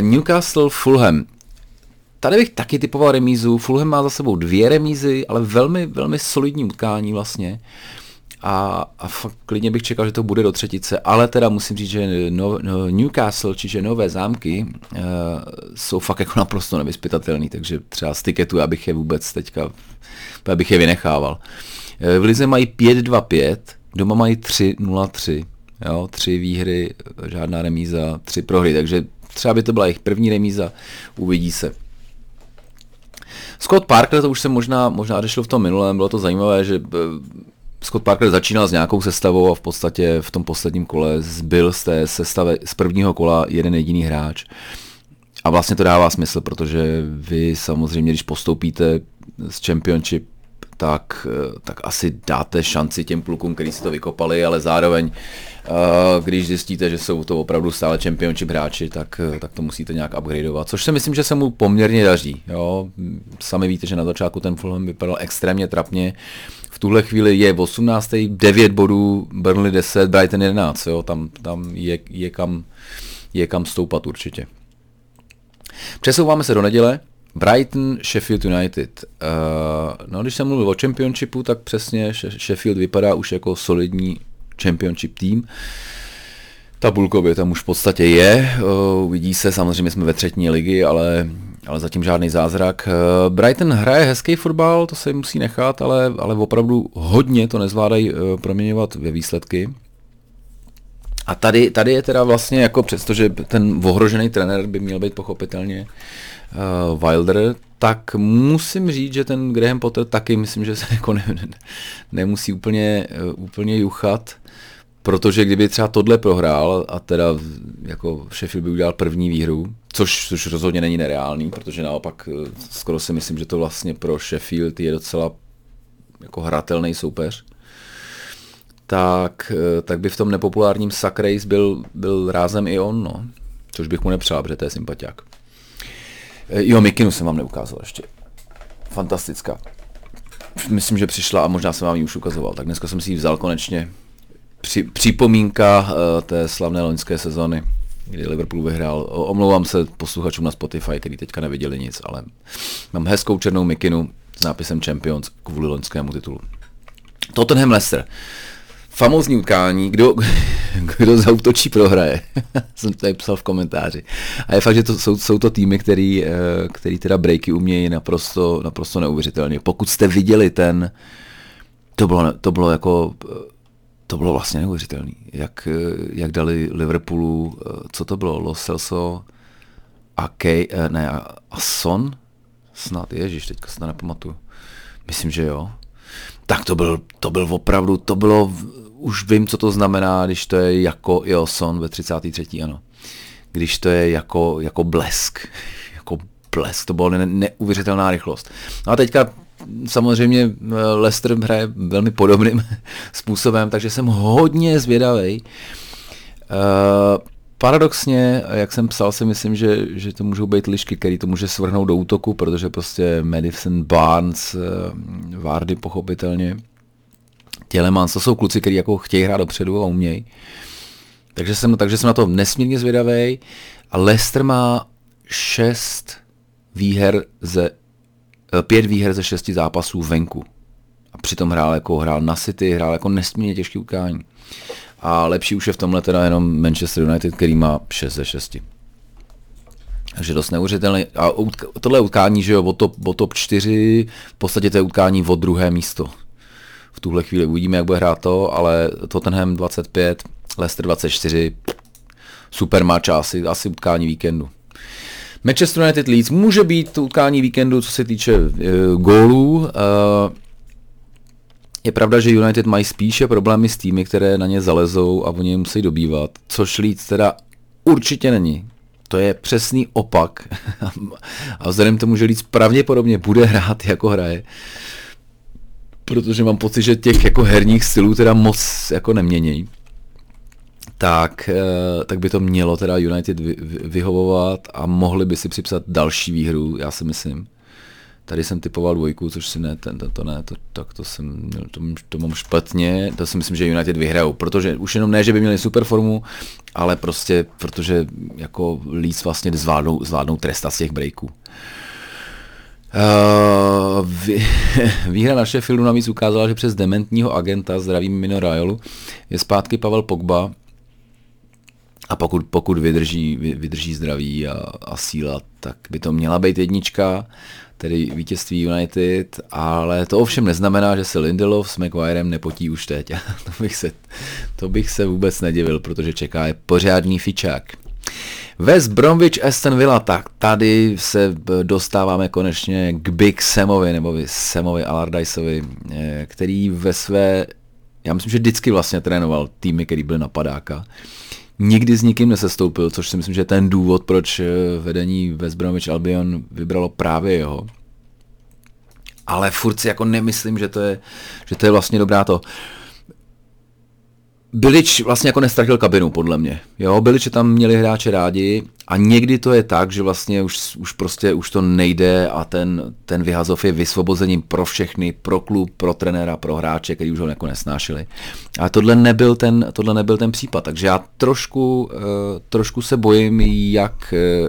[0.00, 1.26] Newcastle Fulham.
[2.20, 3.58] Tady bych taky typoval remízu.
[3.58, 7.60] Fulham má za sebou dvě remízy, ale velmi, velmi solidní utkání vlastně.
[8.42, 11.90] A, a fakt klidně bych čekal, že to bude do třetice, ale teda musím říct,
[11.90, 14.98] že no, no, Newcastle, čiže nové zámky, uh,
[15.74, 19.70] jsou fakt jako naprosto nevyspytatelný, takže třeba z tiketu abych je vůbec teďka,
[20.52, 21.38] abych je vynechával.
[22.00, 23.56] Uh, v Lize mají 5-2-5,
[23.96, 25.44] doma mají 3-0-3,
[25.86, 26.94] jo, tři výhry,
[27.26, 29.04] žádná remíza, tři prohry, takže
[29.34, 30.72] třeba by to byla jejich první remíza,
[31.16, 31.74] uvidí se.
[33.60, 36.74] Scott Parker, to už jsem možná, možná řešil v tom minulém, bylo to zajímavé, že
[36.74, 36.98] eh,
[37.82, 41.84] Scott Parker začínal s nějakou sestavou a v podstatě v tom posledním kole zbyl z
[41.84, 44.44] té sestavy z prvního kola jeden jediný hráč.
[45.44, 49.00] A vlastně to dává smysl, protože vy samozřejmě, když postoupíte
[49.48, 50.28] z Championship
[50.80, 55.70] tak, eh, tak asi dáte šanci těm klukům, kteří si to vykopali, ale zároveň, eh,
[56.24, 60.18] když zjistíte, že jsou to opravdu stále championship hráči, tak, eh, tak to musíte nějak
[60.18, 62.42] upgradeovat, což si myslím, že se mu poměrně daří.
[62.48, 62.88] Jo?
[63.40, 66.12] Sami víte, že na začátku ten Fulham vypadal extrémně trapně,
[66.70, 68.28] v tuhle chvíli je 18.
[68.28, 71.02] 9 bodů, Burnley 10, Brighton 11, jo?
[71.02, 72.64] tam, tam je, je, kam,
[73.34, 74.46] je kam stoupat určitě.
[76.00, 77.00] Přesouváme se do neděle,
[77.34, 79.04] Brighton, Sheffield United.
[79.22, 84.20] Uh, no, když jsem mluvil o championshipu, tak přesně Sheffield vypadá už jako solidní
[84.62, 85.44] championship tým.
[86.78, 88.50] Tabulkově tam už v podstatě je,
[89.04, 91.30] uh, vidí se, samozřejmě jsme ve třetí ligy, ale,
[91.66, 92.88] ale zatím žádný zázrak.
[92.88, 98.12] Eh, Brighton hraje hezký fotbal, to se musí nechat, ale, ale opravdu hodně to nezvládají
[98.40, 99.68] proměňovat ve výsledky.
[101.30, 105.14] A tady, tady je teda vlastně jako přesto, že ten ohrožený trenér by měl být
[105.14, 105.86] pochopitelně
[106.92, 111.24] uh, Wilder, tak musím říct, že ten Graham Potter taky myslím, že se jako ne,
[111.34, 111.48] ne,
[112.12, 114.30] nemusí úplně, uh, úplně juchat,
[115.02, 117.24] protože kdyby třeba tohle prohrál a teda
[117.82, 122.98] jako Sheffield by udělal první výhru, což, což rozhodně není nereálný, protože naopak uh, skoro
[122.98, 125.32] si myslím, že to vlastně pro Sheffield je docela
[126.20, 127.44] jako hratelný soupeř,
[128.90, 133.24] tak, eh, tak by v tom nepopulárním Suck Race byl, byl rázem i on, no.
[133.72, 135.22] Což bych mu nepřál, protože to je sympatiák.
[136.48, 138.02] Eh, jo, Mikinu jsem vám neukázal ještě.
[138.90, 139.58] Fantastická.
[140.68, 143.16] Myslím, že přišla a možná jsem vám ji už ukazoval, tak dneska jsem si ji
[143.16, 143.88] vzal konečně.
[144.60, 147.62] Při, připomínka uh, té slavné loňské sezony,
[148.06, 149.06] kdy Liverpool vyhrál.
[149.10, 152.22] Omlouvám se posluchačům na Spotify, který teďka neviděli nic, ale
[152.92, 156.38] mám hezkou černou mikinu s nápisem Champions kvůli loňskému titulu.
[157.34, 158.06] Tottenham Leicester
[159.00, 160.14] famózní utkání, kdo,
[160.98, 162.22] kdo zautočí, prohraje.
[162.74, 164.02] Jsem to tady psal v komentáři.
[164.48, 166.30] A je fakt, že to jsou, jsou to týmy, který, eh,
[166.72, 169.60] který teda breaky umějí naprosto, naprosto neuvěřitelně.
[169.60, 170.90] Pokud jste viděli ten,
[171.94, 173.14] to bylo, to bylo jako,
[174.06, 175.12] to bylo vlastně neuvěřitelné.
[175.32, 175.68] Jak,
[176.12, 179.24] jak dali Liverpoolu, eh, co to bylo, Los Celso
[180.16, 181.10] a Kay, eh, ne,
[181.50, 182.10] a Son?
[182.74, 184.36] Snad, ježiš, teďka se to nepamatuju.
[185.06, 185.70] Myslím, že jo.
[186.46, 188.52] Tak to byl, to byl opravdu, to bylo
[189.00, 192.62] už vím, co to znamená, když to je jako Ilson ve 33.
[192.62, 192.80] ano.
[193.52, 195.38] Když to je jako, jako blesk.
[195.94, 196.18] Jako
[196.54, 198.50] blesk, to byla ne, neuvěřitelná rychlost.
[198.86, 199.32] No a teďka
[199.86, 202.64] samozřejmě eh, Leicester hraje velmi podobným
[203.12, 205.42] způsobem, takže jsem hodně zvědavý.
[206.50, 207.18] Uh,
[207.60, 211.48] paradoxně, jak jsem psal, si myslím, že, že to můžou být lišky, který to může
[211.48, 216.56] svrhnout do útoku, protože prostě Madison, Barnes, uh, Vardy pochopitelně,
[217.68, 220.26] Tělemans, to jsou kluci, kteří jako chtějí hrát dopředu a umějí.
[221.34, 223.38] Takže jsem, takže jsem na to nesmírně zvědavý.
[223.90, 224.86] A Leicester má
[225.26, 226.16] šest
[226.74, 230.44] výher ze, eh, pět výher ze šesti zápasů venku.
[231.12, 234.18] A přitom hrál jako hrál na City, hrál jako nesmírně těžký utkání.
[235.00, 238.56] A lepší už je v tomhle teda jenom Manchester United, který má 6 ze 6.
[240.14, 241.06] Takže dost neuvěřitelný.
[241.16, 241.30] A
[241.80, 245.34] tohle utkání, že jo, o top, o top 4, v podstatě to je utkání o
[245.34, 246.06] druhé místo
[246.92, 250.22] v tuhle chvíli uvidíme, jak bude hrát to, ale Tottenham 25,
[250.58, 251.56] Leicester 24,
[252.50, 254.48] super match asi, asi utkání víkendu.
[255.44, 258.48] Manchester United Leeds může být utkání víkendu, co se týče uh,
[259.02, 259.58] gólů.
[259.58, 259.68] Uh,
[261.84, 265.50] je pravda, že United mají spíše problémy s týmy, které na ně zalezou a oni
[265.50, 267.36] je musí dobývat, což Leeds teda
[267.84, 268.68] určitě není.
[269.08, 270.48] To je přesný opak.
[271.60, 274.42] a vzhledem tomu, že Leeds pravděpodobně bude hrát jako hraje,
[276.04, 279.68] protože mám pocit, že těch jako herních stylů teda moc jako neměnějí,
[280.98, 283.40] tak, eh, tak by to mělo teda United
[283.84, 287.46] vyhovovat a mohli by si připsat další výhru, já si myslím.
[288.30, 291.50] Tady jsem typoval dvojku, což si ne, ten, ten to ne, to, tak to jsem,
[291.70, 295.32] to, to mám špatně, to si myslím, že United vyhrajou, protože už jenom ne, že
[295.32, 296.22] by měli super formu,
[296.74, 301.26] ale prostě, protože jako Leeds vlastně zvládnou, zvládnou trestat z těch breaků.
[301.26, 301.32] Uh,
[304.06, 304.46] vý,
[305.08, 308.80] výhra na Sheffieldu navíc ukázala, že přes dementního agenta zdravím Mino Rajolu
[309.30, 310.50] je zpátky Pavel Pogba
[312.08, 317.26] a pokud, pokud vydrží, vydrží zdraví a, a síla, tak by to měla být jednička,
[317.80, 323.12] tedy vítězství United, ale to ovšem neznamená, že se Lindelof s McGuirem nepotí už teď.
[323.44, 323.92] to, bych se,
[324.56, 327.62] to bych se vůbec nedivil, protože čeká je pořádný fičák.
[328.58, 335.62] West Bromwich Aston Villa, tak tady se dostáváme konečně k Big Samovi, nebo Samovi Allardyceovi,
[335.92, 337.46] eh, který ve své,
[338.04, 340.84] já myslím, že vždycky vlastně trénoval týmy, který byl napadáka.
[341.62, 344.46] Nikdy s nikým nesestoupil, což si myslím, že je ten důvod, proč eh,
[344.80, 347.66] vedení West Bromwich Albion vybralo právě jeho.
[349.26, 351.00] Ale furt si jako nemyslím, že to je,
[351.46, 352.40] že to je vlastně dobrá to.
[354.52, 356.60] Bilič vlastně jako nestratil kabinu, podle mě.
[356.78, 360.92] Jo, Biliče tam měli hráče rádi a někdy to je tak, že vlastně už, už
[360.92, 365.94] prostě už to nejde a ten, ten vyhazov je vysvobozením pro všechny, pro klub, pro
[365.94, 368.06] trenéra, pro hráče, který už ho jako nesnášeli.
[368.58, 372.00] A tohle nebyl ten, tohle nebyl ten případ, takže já trošku, uh,
[372.48, 374.48] trošku se bojím, jak, uh,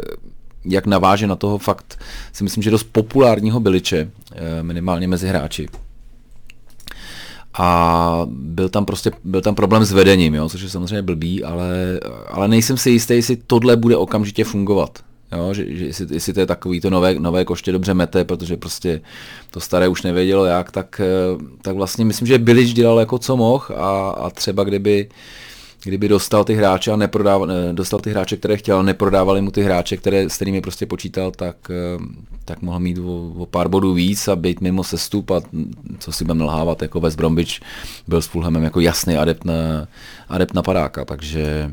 [0.66, 2.00] jak naváže na toho fakt,
[2.34, 5.68] si myslím, že dost populárního Biliče, uh, minimálně mezi hráči
[7.54, 12.00] a byl tam prostě byl tam problém s vedením, jo, což je samozřejmě blbý, ale,
[12.28, 15.00] ale nejsem si jistý, jestli tohle bude okamžitě fungovat.
[15.32, 18.58] jo, že, že jestli, jestli to je takový to nové, nové koště dobře mete, protože
[18.58, 19.02] prostě
[19.52, 23.38] to staré už nevědělo jak, tak, eh, tak vlastně myslím, že Bilič dělal jako co
[23.38, 25.10] mohl a, a třeba kdyby
[25.84, 29.98] kdyby dostal ty hráče a neprodával, dostal ty hráče, které chtěl, neprodávali mu ty hráče,
[29.98, 32.04] které, s kterými prostě počítal, tak, eh,
[32.46, 35.42] tak mohl mít o, o pár bodů víc a být mimo sestup a
[36.00, 37.60] co si budeme nalhávat, jako West Bromwich
[38.08, 39.88] byl s Fulhamem jako jasný adept na,
[40.30, 41.72] adept na padáka, takže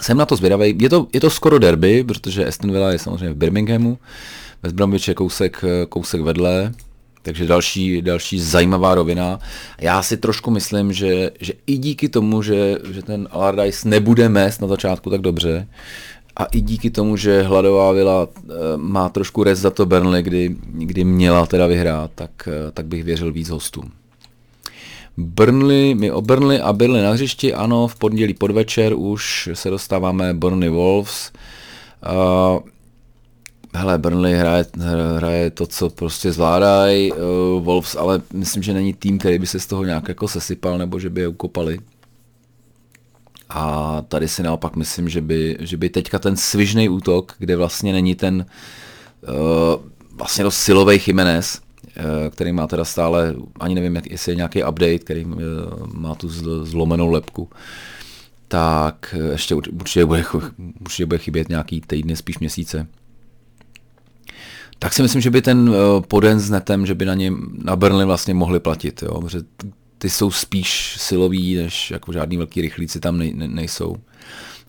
[0.00, 0.74] jsem na to zvědavý.
[0.78, 3.98] Je to, je to skoro derby, protože Aston Villa je samozřejmě v Birminghamu,
[4.62, 6.72] West Bromwich je kousek, kousek vedle,
[7.26, 9.38] takže další, další zajímavá rovina.
[9.78, 14.62] Já si trošku myslím, že, že i díky tomu, že, že ten Allardyce nebude mést
[14.62, 15.66] na začátku tak dobře,
[16.36, 20.56] a i díky tomu, že Hladová Vila eh, má trošku rez za to Burnley, kdy,
[20.72, 23.90] kdy měla teda vyhrát, tak, eh, tak bych věřil víc hostům.
[25.16, 30.34] Burnley, my o Burnley a Burnley na hřišti, ano, v pondělí podvečer už se dostáváme
[30.34, 31.32] Burnley Wolves.
[32.06, 32.60] Uh,
[33.76, 34.64] hele, Burnley hraje,
[35.16, 37.18] hraje to, co prostě zvládají, uh,
[37.62, 40.98] Wolves, ale myslím, že není tým, který by se z toho nějak jako sesypal, nebo
[40.98, 41.78] že by je ukopali.
[43.48, 47.92] A tady si naopak myslím, že by, že by teďka ten svižný útok, kde vlastně
[47.92, 48.46] není ten
[49.28, 49.34] uh,
[50.10, 54.64] vlastně to silový Jimenez, uh, který má teda stále, ani nevím, jak, jestli je nějaký
[54.64, 55.40] update, který uh,
[55.92, 56.28] má tu
[56.64, 57.50] zlomenou lepku,
[58.48, 60.24] tak ještě určitě bude,
[60.80, 62.86] určitě bude chybět nějaký týdny, spíš měsíce.
[64.78, 65.74] Tak si myslím, že by ten
[66.08, 67.32] poden s netem, že by na ně
[67.64, 69.38] na Burnley vlastně mohli platit, jo, protože
[69.98, 73.96] ty jsou spíš silový, než jako žádný velký rychlíci tam nej, ne, nejsou.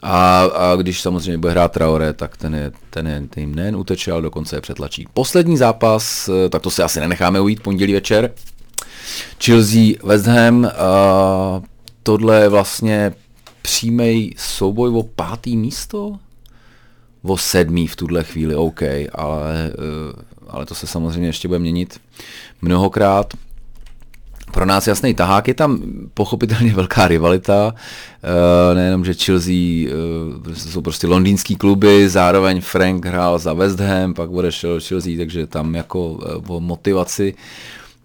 [0.01, 3.75] A, a když samozřejmě bude hrát Traore, tak ten, je, ten, je, ten jim nejen
[3.75, 5.07] uteče, ale dokonce je přetlačí.
[5.13, 8.33] Poslední zápas, eh, tak to si asi nenecháme ujít pondělí večer.
[9.43, 10.69] Chelsea West Ham, uh,
[12.03, 13.13] tohle je vlastně
[13.61, 16.19] přímý souboj o pátý místo?
[17.27, 18.81] O sedmý v tuhle chvíli, OK,
[19.13, 21.99] ale, uh, ale to se samozřejmě ještě bude měnit
[22.61, 23.33] mnohokrát
[24.51, 25.81] pro nás jasný tahák, je tam
[26.13, 33.39] pochopitelně velká rivalita, uh, nejenom, že Chelsea uh, jsou prostě londýnský kluby, zároveň Frank hrál
[33.39, 37.33] za West Ham, pak odešel Chelsea, takže tam jako uh, o motivaci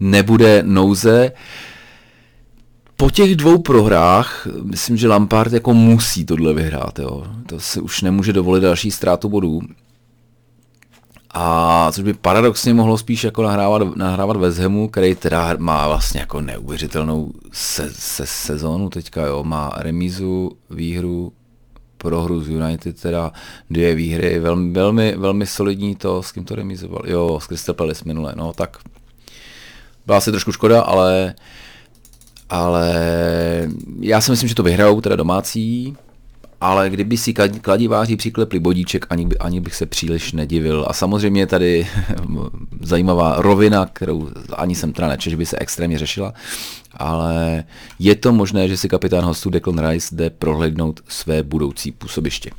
[0.01, 1.33] nebude nouze.
[3.03, 7.25] Po těch dvou prohrách, myslím, že Lampard jako musí tohle vyhrát, jo.
[7.47, 9.61] to si už nemůže dovolit další ztrátu bodů.
[11.35, 16.21] A což by paradoxně mohlo spíš jako nahrávat, nahrávat West Hamu, který teda má vlastně
[16.21, 19.45] jako neuvěřitelnou se, se, sezónu teďka, jo.
[19.45, 21.33] Má remízu, výhru,
[21.99, 23.33] prohru z United, teda
[23.71, 28.05] dvě výhry, velmi, velmi, velmi solidní to, s kým to remizoval, jo, s Crystal Palace
[28.07, 28.77] minule, no tak
[30.07, 31.35] byla asi trošku škoda, ale
[32.53, 32.95] ale
[34.01, 35.97] já si myslím, že to vyhrajou, teda domácí,
[36.61, 40.87] ale kdyby si kladiváři přiklepli bodíček, ani, by, ani bych se příliš nedivil.
[40.89, 41.87] A samozřejmě je tady
[42.81, 46.35] zajímavá rovina, kterou ani jsem teda nečel, že by se extrémně řešila,
[46.93, 47.65] ale
[47.99, 52.51] je to možné, že si kapitán hostů Declan Rice jde prohlédnout své budoucí působiště.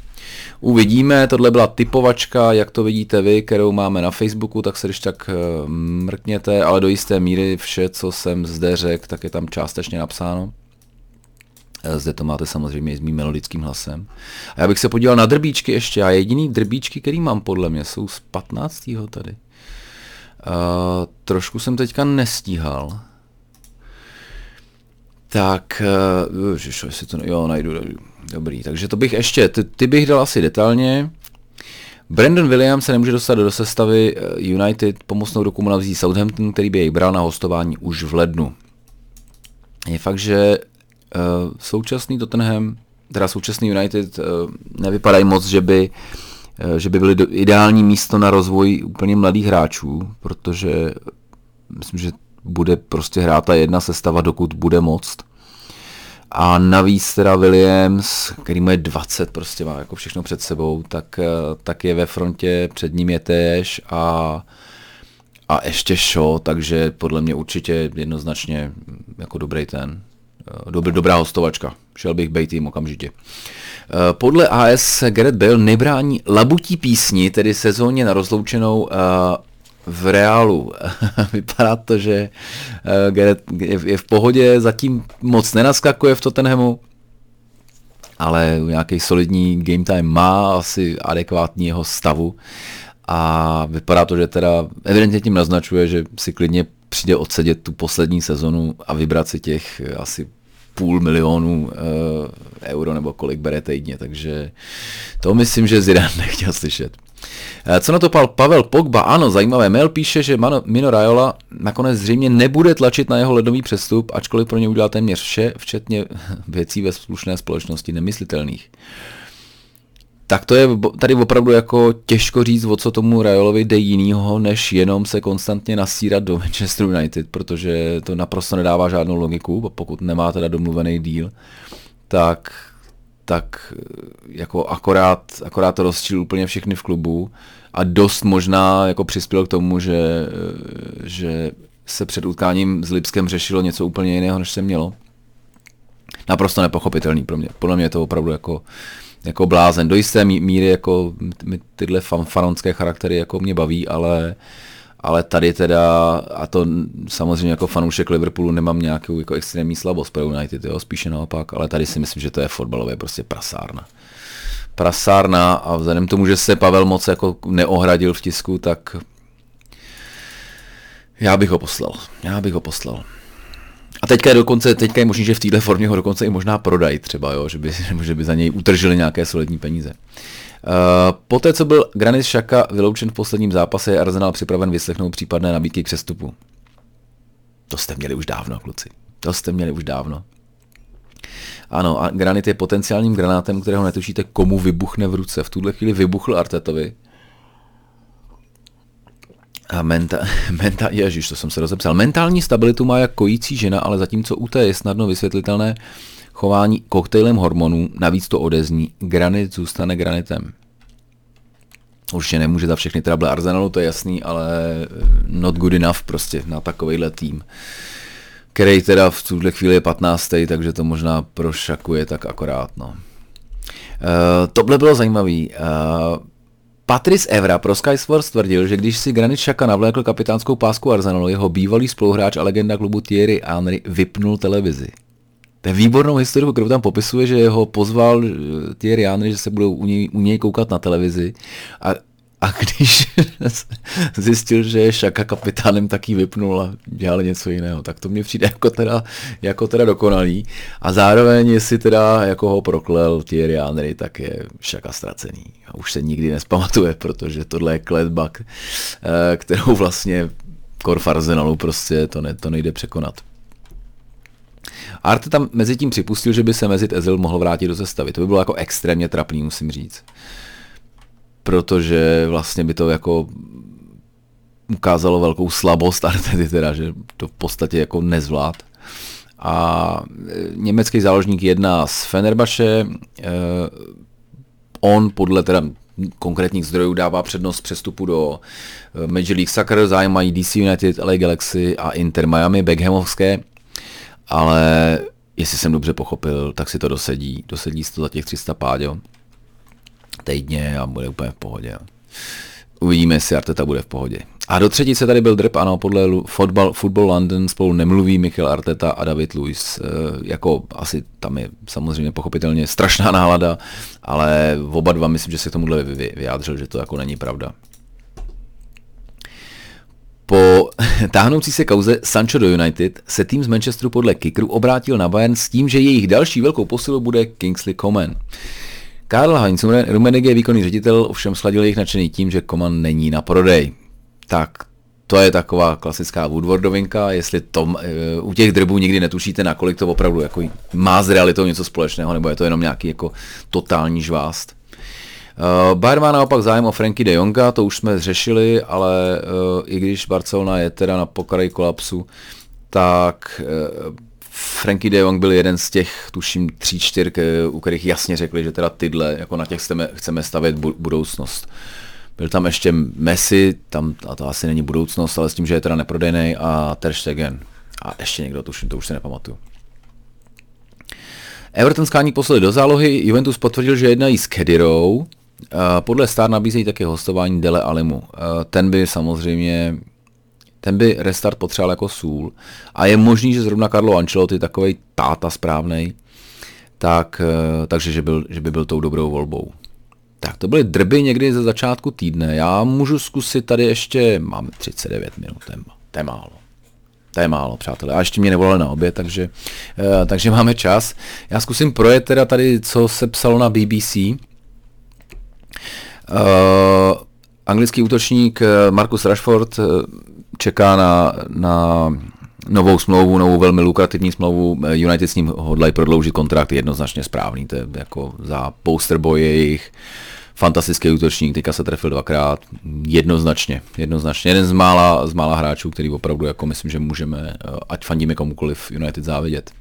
[0.59, 4.99] Uvidíme, tohle byla typovačka, jak to vidíte vy, kterou máme na Facebooku, tak se když
[4.99, 9.49] tak eh, mrkněte, ale do jisté míry vše, co jsem zde řekl, tak je tam
[9.49, 10.53] částečně napsáno.
[11.83, 14.07] Eh, zde to máte samozřejmě s mým melodickým hlasem.
[14.55, 16.03] A já bych se podíval na drbíčky ještě.
[16.03, 18.89] A jediný drbíčky, který mám podle mě, jsou z 15.
[19.09, 19.35] tady.
[20.47, 20.53] Uh,
[21.25, 22.99] trošku jsem teďka nestíhal.
[25.27, 25.81] Tak,
[26.41, 27.71] uh, ježiš, jestli to, jo, najdu,
[28.31, 28.63] dobrý.
[28.63, 31.11] Takže to bych ještě, ty, ty bych dal asi detailně.
[32.09, 36.79] Brandon Williams se nemůže dostat do sestavy United, pomocnou ruku mu navzí Southampton, který by
[36.79, 38.53] jej bral na hostování už v lednu.
[39.87, 40.57] Je fakt, že
[41.15, 42.75] Uh, současný Tottenham,
[43.11, 44.25] teda současný United, uh,
[44.79, 45.89] nevypadají moc, že by,
[46.65, 50.93] uh, že by byly do, ideální místo na rozvoj úplně mladých hráčů, protože
[51.77, 52.11] myslím, že
[52.43, 55.17] bude prostě hrát ta jedna sestava, dokud bude moct.
[56.35, 61.19] A navíc teda Williams, který mu je 20, prostě má jako všechno před sebou, tak,
[61.63, 64.45] tak je ve frontě, před ním je též a,
[65.49, 68.71] a ještě show, takže podle mě určitě jednoznačně
[69.17, 70.01] jako dobrý ten,
[70.47, 71.73] Eh, Dobr, dobrá hostovačka.
[71.97, 73.09] Šel bych bejt jim okamžitě.
[73.09, 78.95] Eh, podle AS Gareth Bale nebrání labutí písni, tedy sezóně na rozloučenou eh,
[79.85, 80.71] v reálu.
[81.33, 82.29] Vypadá to, že
[83.09, 83.43] Gareth
[83.83, 86.79] je v pohodě, zatím moc nenaskakuje v Tottenhamu,
[88.19, 92.35] ale nějaký solidní game time má, asi adekvátní jeho stavu.
[93.07, 98.21] A vypadá to, že teda evidentně tím naznačuje, že si klidně přijde odsedět tu poslední
[98.21, 100.27] sezonu a vybrat si těch asi
[100.75, 101.71] půl milionu
[102.61, 104.51] euro nebo kolik bere týdně, takže
[105.21, 106.97] to myslím, že Zidane nechtěl slyšet.
[107.65, 109.01] Eh, co na to pal Pavel Pogba?
[109.01, 109.69] Ano, zajímavé.
[109.69, 114.57] Mail píše, že Mino Raiola nakonec zřejmě nebude tlačit na jeho ledový přestup, ačkoliv pro
[114.57, 116.05] ně udělal téměř vše, včetně
[116.47, 118.69] věcí ve slušné společnosti nemyslitelných.
[120.27, 120.67] Tak to je
[120.99, 125.75] tady opravdu jako těžko říct, o co tomu Rajolovi jde jinýho, než jenom se konstantně
[125.75, 131.31] nasírat do Manchester United, protože to naprosto nedává žádnou logiku, pokud nemá teda domluvený díl,
[132.07, 132.51] tak
[133.25, 133.83] tak eh,
[134.27, 137.31] jako akorát, akorát to rozčil úplně všechny v klubu
[137.73, 141.51] a dost možná jako přispěl k tomu, že, eh, že
[141.85, 144.93] se před utkáním s Lipskem řešilo něco úplně jiného, než se mělo.
[146.29, 147.49] Naprosto nepochopitelný pro mě.
[147.59, 148.61] Podle mě je to opravdu jako,
[149.25, 149.87] jako blázen.
[149.87, 151.13] Do jisté míry jako
[151.43, 154.43] my tyhle fanonské charaktery jako mě baví, ale uh,
[155.03, 156.65] ale tady teda, a to
[157.07, 161.67] samozřejmě jako fanoušek Liverpoolu nemám nějakou jako extrémní slabost pro United, jo, spíše naopak, ale
[161.67, 163.87] tady si myslím, že to je fotbalové prostě prasárna.
[164.75, 168.95] Prasárna a vzhledem tomu, že se Pavel moc jako neohradil v tisku, tak
[171.19, 171.93] já bych ho poslal.
[172.23, 173.03] Já bych ho poslal.
[174.01, 176.57] A teďka je dokonce, teďka je možný, že v této formě ho dokonce i možná
[176.57, 179.93] prodají třeba, jo, že, by, že by za něj utržili nějaké solidní peníze.
[180.67, 185.53] Uh, poté, co byl Granit Šaka vyloučen v posledním zápase, je Arsenal připraven vyslechnout případné
[185.53, 186.33] nabídky k přestupu.
[187.67, 188.89] To jste měli už dávno, kluci.
[189.19, 190.23] To jste měli už dávno.
[191.69, 195.43] Ano, a Granit je potenciálním granátem, kterého netušíte, komu vybuchne v ruce.
[195.43, 196.93] V tuhle chvíli vybuchl Artetovi.
[199.69, 200.19] A menta,
[200.51, 201.93] menta, ježiš, to jsem se rozepsal.
[201.93, 205.75] Mentální stabilitu má jak kojící žena, ale zatímco u té je snadno vysvětlitelné,
[206.33, 210.53] chování koktejlem hormonů, navíc to odezní, granit zůstane granitem.
[212.13, 214.47] Určitě nemůže za všechny trable Arsenalu, to je jasný, ale
[214.83, 214.87] eh,
[215.27, 217.43] not good enough prostě na takovýhle tým.
[218.53, 220.33] Který teda v tuhle chvíli je 15.
[220.47, 222.71] takže to možná prošakuje tak akorát.
[222.77, 222.85] No.
[222.85, 222.93] Uh,
[224.53, 225.49] tohle bylo zajímavý.
[225.49, 226.17] Uh,
[226.85, 231.27] Patrice Evra pro Sky Sports tvrdil, že když si Granit Xhaka navlékl kapitánskou pásku Arsenalu,
[231.27, 234.87] jeho bývalý spoluhráč a legenda klubu Thierry Henry vypnul televizi.
[235.65, 238.29] Je výbornou historii, kterou tam popisuje, že ho pozval eh,
[238.77, 241.33] Thierry Henry, že se budou u něj, u něj koukat na televizi
[241.81, 241.93] a
[242.43, 243.07] a když
[244.17, 247.81] zjistil, že je Šaka kapitánem, tak ji vypnul a dělal něco jiného.
[247.81, 249.03] Tak to mě přijde jako teda,
[249.41, 250.45] jako teda dokonalý.
[250.81, 255.43] A zároveň, jestli teda jako ho proklel Thierry Henry, tak je Šaka ztracený.
[255.67, 260.29] A už se nikdy nespamatuje, protože tohle je kletba, eh, kterou vlastně
[260.83, 263.15] kor Arsenalu prostě to, ne, to nejde překonat.
[265.03, 268.11] Arte tam mezi tím připustil, že by se Mezit Ezil mohl vrátit do sestavy.
[268.11, 270.03] To by bylo jako extrémně trapný, musím říct.
[271.43, 273.27] Protože vlastně by to jako
[274.75, 278.55] ukázalo velkou slabost Artety teda, že to v podstatě jako nezvlád.
[279.39, 282.85] A e, německý záložník jedná s Fenerbaše,
[283.21, 283.23] eh,
[284.79, 285.63] on podle teda
[286.19, 288.39] konkrétních zdrojů dává přednost přestupu do
[288.95, 293.39] e, Major League Soccer, zájem DC United, LA Galaxy a Inter Miami, Beckhamovské
[294.27, 294.99] ale
[295.37, 298.97] jestli jsem dobře pochopil, tak si to dosedí, dosedí si to za těch 300 páďo
[300.23, 301.77] týdně a bude úplně v pohodě.
[302.79, 304.17] Uvidíme, jestli Arteta bude v pohodě.
[304.47, 308.89] A do třetice tady byl drp, ano, podle Football, Football London spolu nemluví Michal Arteta
[308.89, 309.77] a David Luiz.
[309.77, 309.81] E,
[310.23, 313.57] jako asi tam je samozřejmě pochopitelně strašná nálada,
[314.03, 315.83] ale oba dva myslím, že se k tomuhle
[316.15, 317.51] vyjádřil, že to jako není pravda.
[320.33, 320.69] Po
[321.11, 325.35] táhnoucí se kauze Sancho do United se tým z Manchesteru podle Kikru obrátil na Bayern
[325.35, 328.15] s tím, že jejich další velkou posilou bude Kingsley Coman.
[329.07, 333.71] Karl Heinz Rummenigge, výkonný ředitel, ovšem sladil jejich nadšený tím, že Coman není na prodej.
[334.27, 334.49] Tak
[335.07, 339.87] to je taková klasická Woodwardovinka, jestli to, eh, u těch drbů nikdy netušíte, nakolik to
[339.87, 340.41] opravdu jako
[340.73, 343.11] má s realitou něco společného, nebo je to jenom nějaký jako
[343.49, 344.55] totální žvást.
[345.37, 349.63] Uh, Bayern má naopak zájem o Franky de Jonga, to už jsme řešili, ale uh,
[349.65, 352.07] i když Barcelona je teda na pokraji kolapsu,
[352.69, 353.41] tak
[353.87, 353.95] uh,
[354.29, 357.07] Franky de Jong byl jeden z těch, tuším, tří, čtyř,
[357.49, 361.47] u kterých jasně řekli, že teda tyhle, jako na těch chceme, chceme stavět budoucnost.
[362.17, 365.61] Byl tam ještě Messi, tam a to asi není budoucnost, ale s tím, že je
[365.61, 367.39] teda neprodejný a Ter Stegen.
[367.85, 369.37] A ještě někdo, tuším, to už se nepamatuju.
[371.53, 375.07] Everton skání poslali do zálohy, Juventus potvrdil, že jednají s Kedirou,
[375.79, 378.03] podle Star nabízejí také hostování Dele Alimu.
[378.49, 379.77] Ten by samozřejmě
[380.63, 382.31] ten by restart potřeboval jako sůl.
[382.75, 385.93] A je možný, že zrovna Carlo Ancelotti, takový táta správný,
[386.77, 387.21] tak,
[387.63, 389.51] e, takže že, byl, že by byl tou dobrou volbou.
[390.19, 392.35] Tak to byly drby někdy ze začátku týdne.
[392.35, 395.37] Já můžu zkusit tady ještě, máme 39 minut,
[395.91, 396.31] to je málo.
[397.11, 397.93] To je málo, přátelé.
[397.93, 399.29] A ještě mě nevolali na oběd, takže,
[400.05, 400.95] takže máme čas.
[401.29, 403.97] Já zkusím projet teda tady, co se psalo na BBC.
[406.11, 406.17] Uh,
[407.45, 408.39] anglický útočník
[408.69, 409.59] Marcus Rashford
[410.37, 411.89] čeká na, na
[412.49, 414.57] novou smlouvu, novou velmi lukrativní smlouvu.
[414.73, 419.71] United s ním hodlají prodloužit kontrakt, jednoznačně správný, to je jako za poster boy jejich
[420.35, 422.39] fantastický útočník, teďka se trefil dvakrát,
[422.87, 424.31] jednoznačně, jednoznačně.
[424.31, 428.15] Jeden z mála, z mála hráčů, který opravdu jako myslím, že můžeme, eh, ať fandíme
[428.15, 429.51] komukoliv United závidět.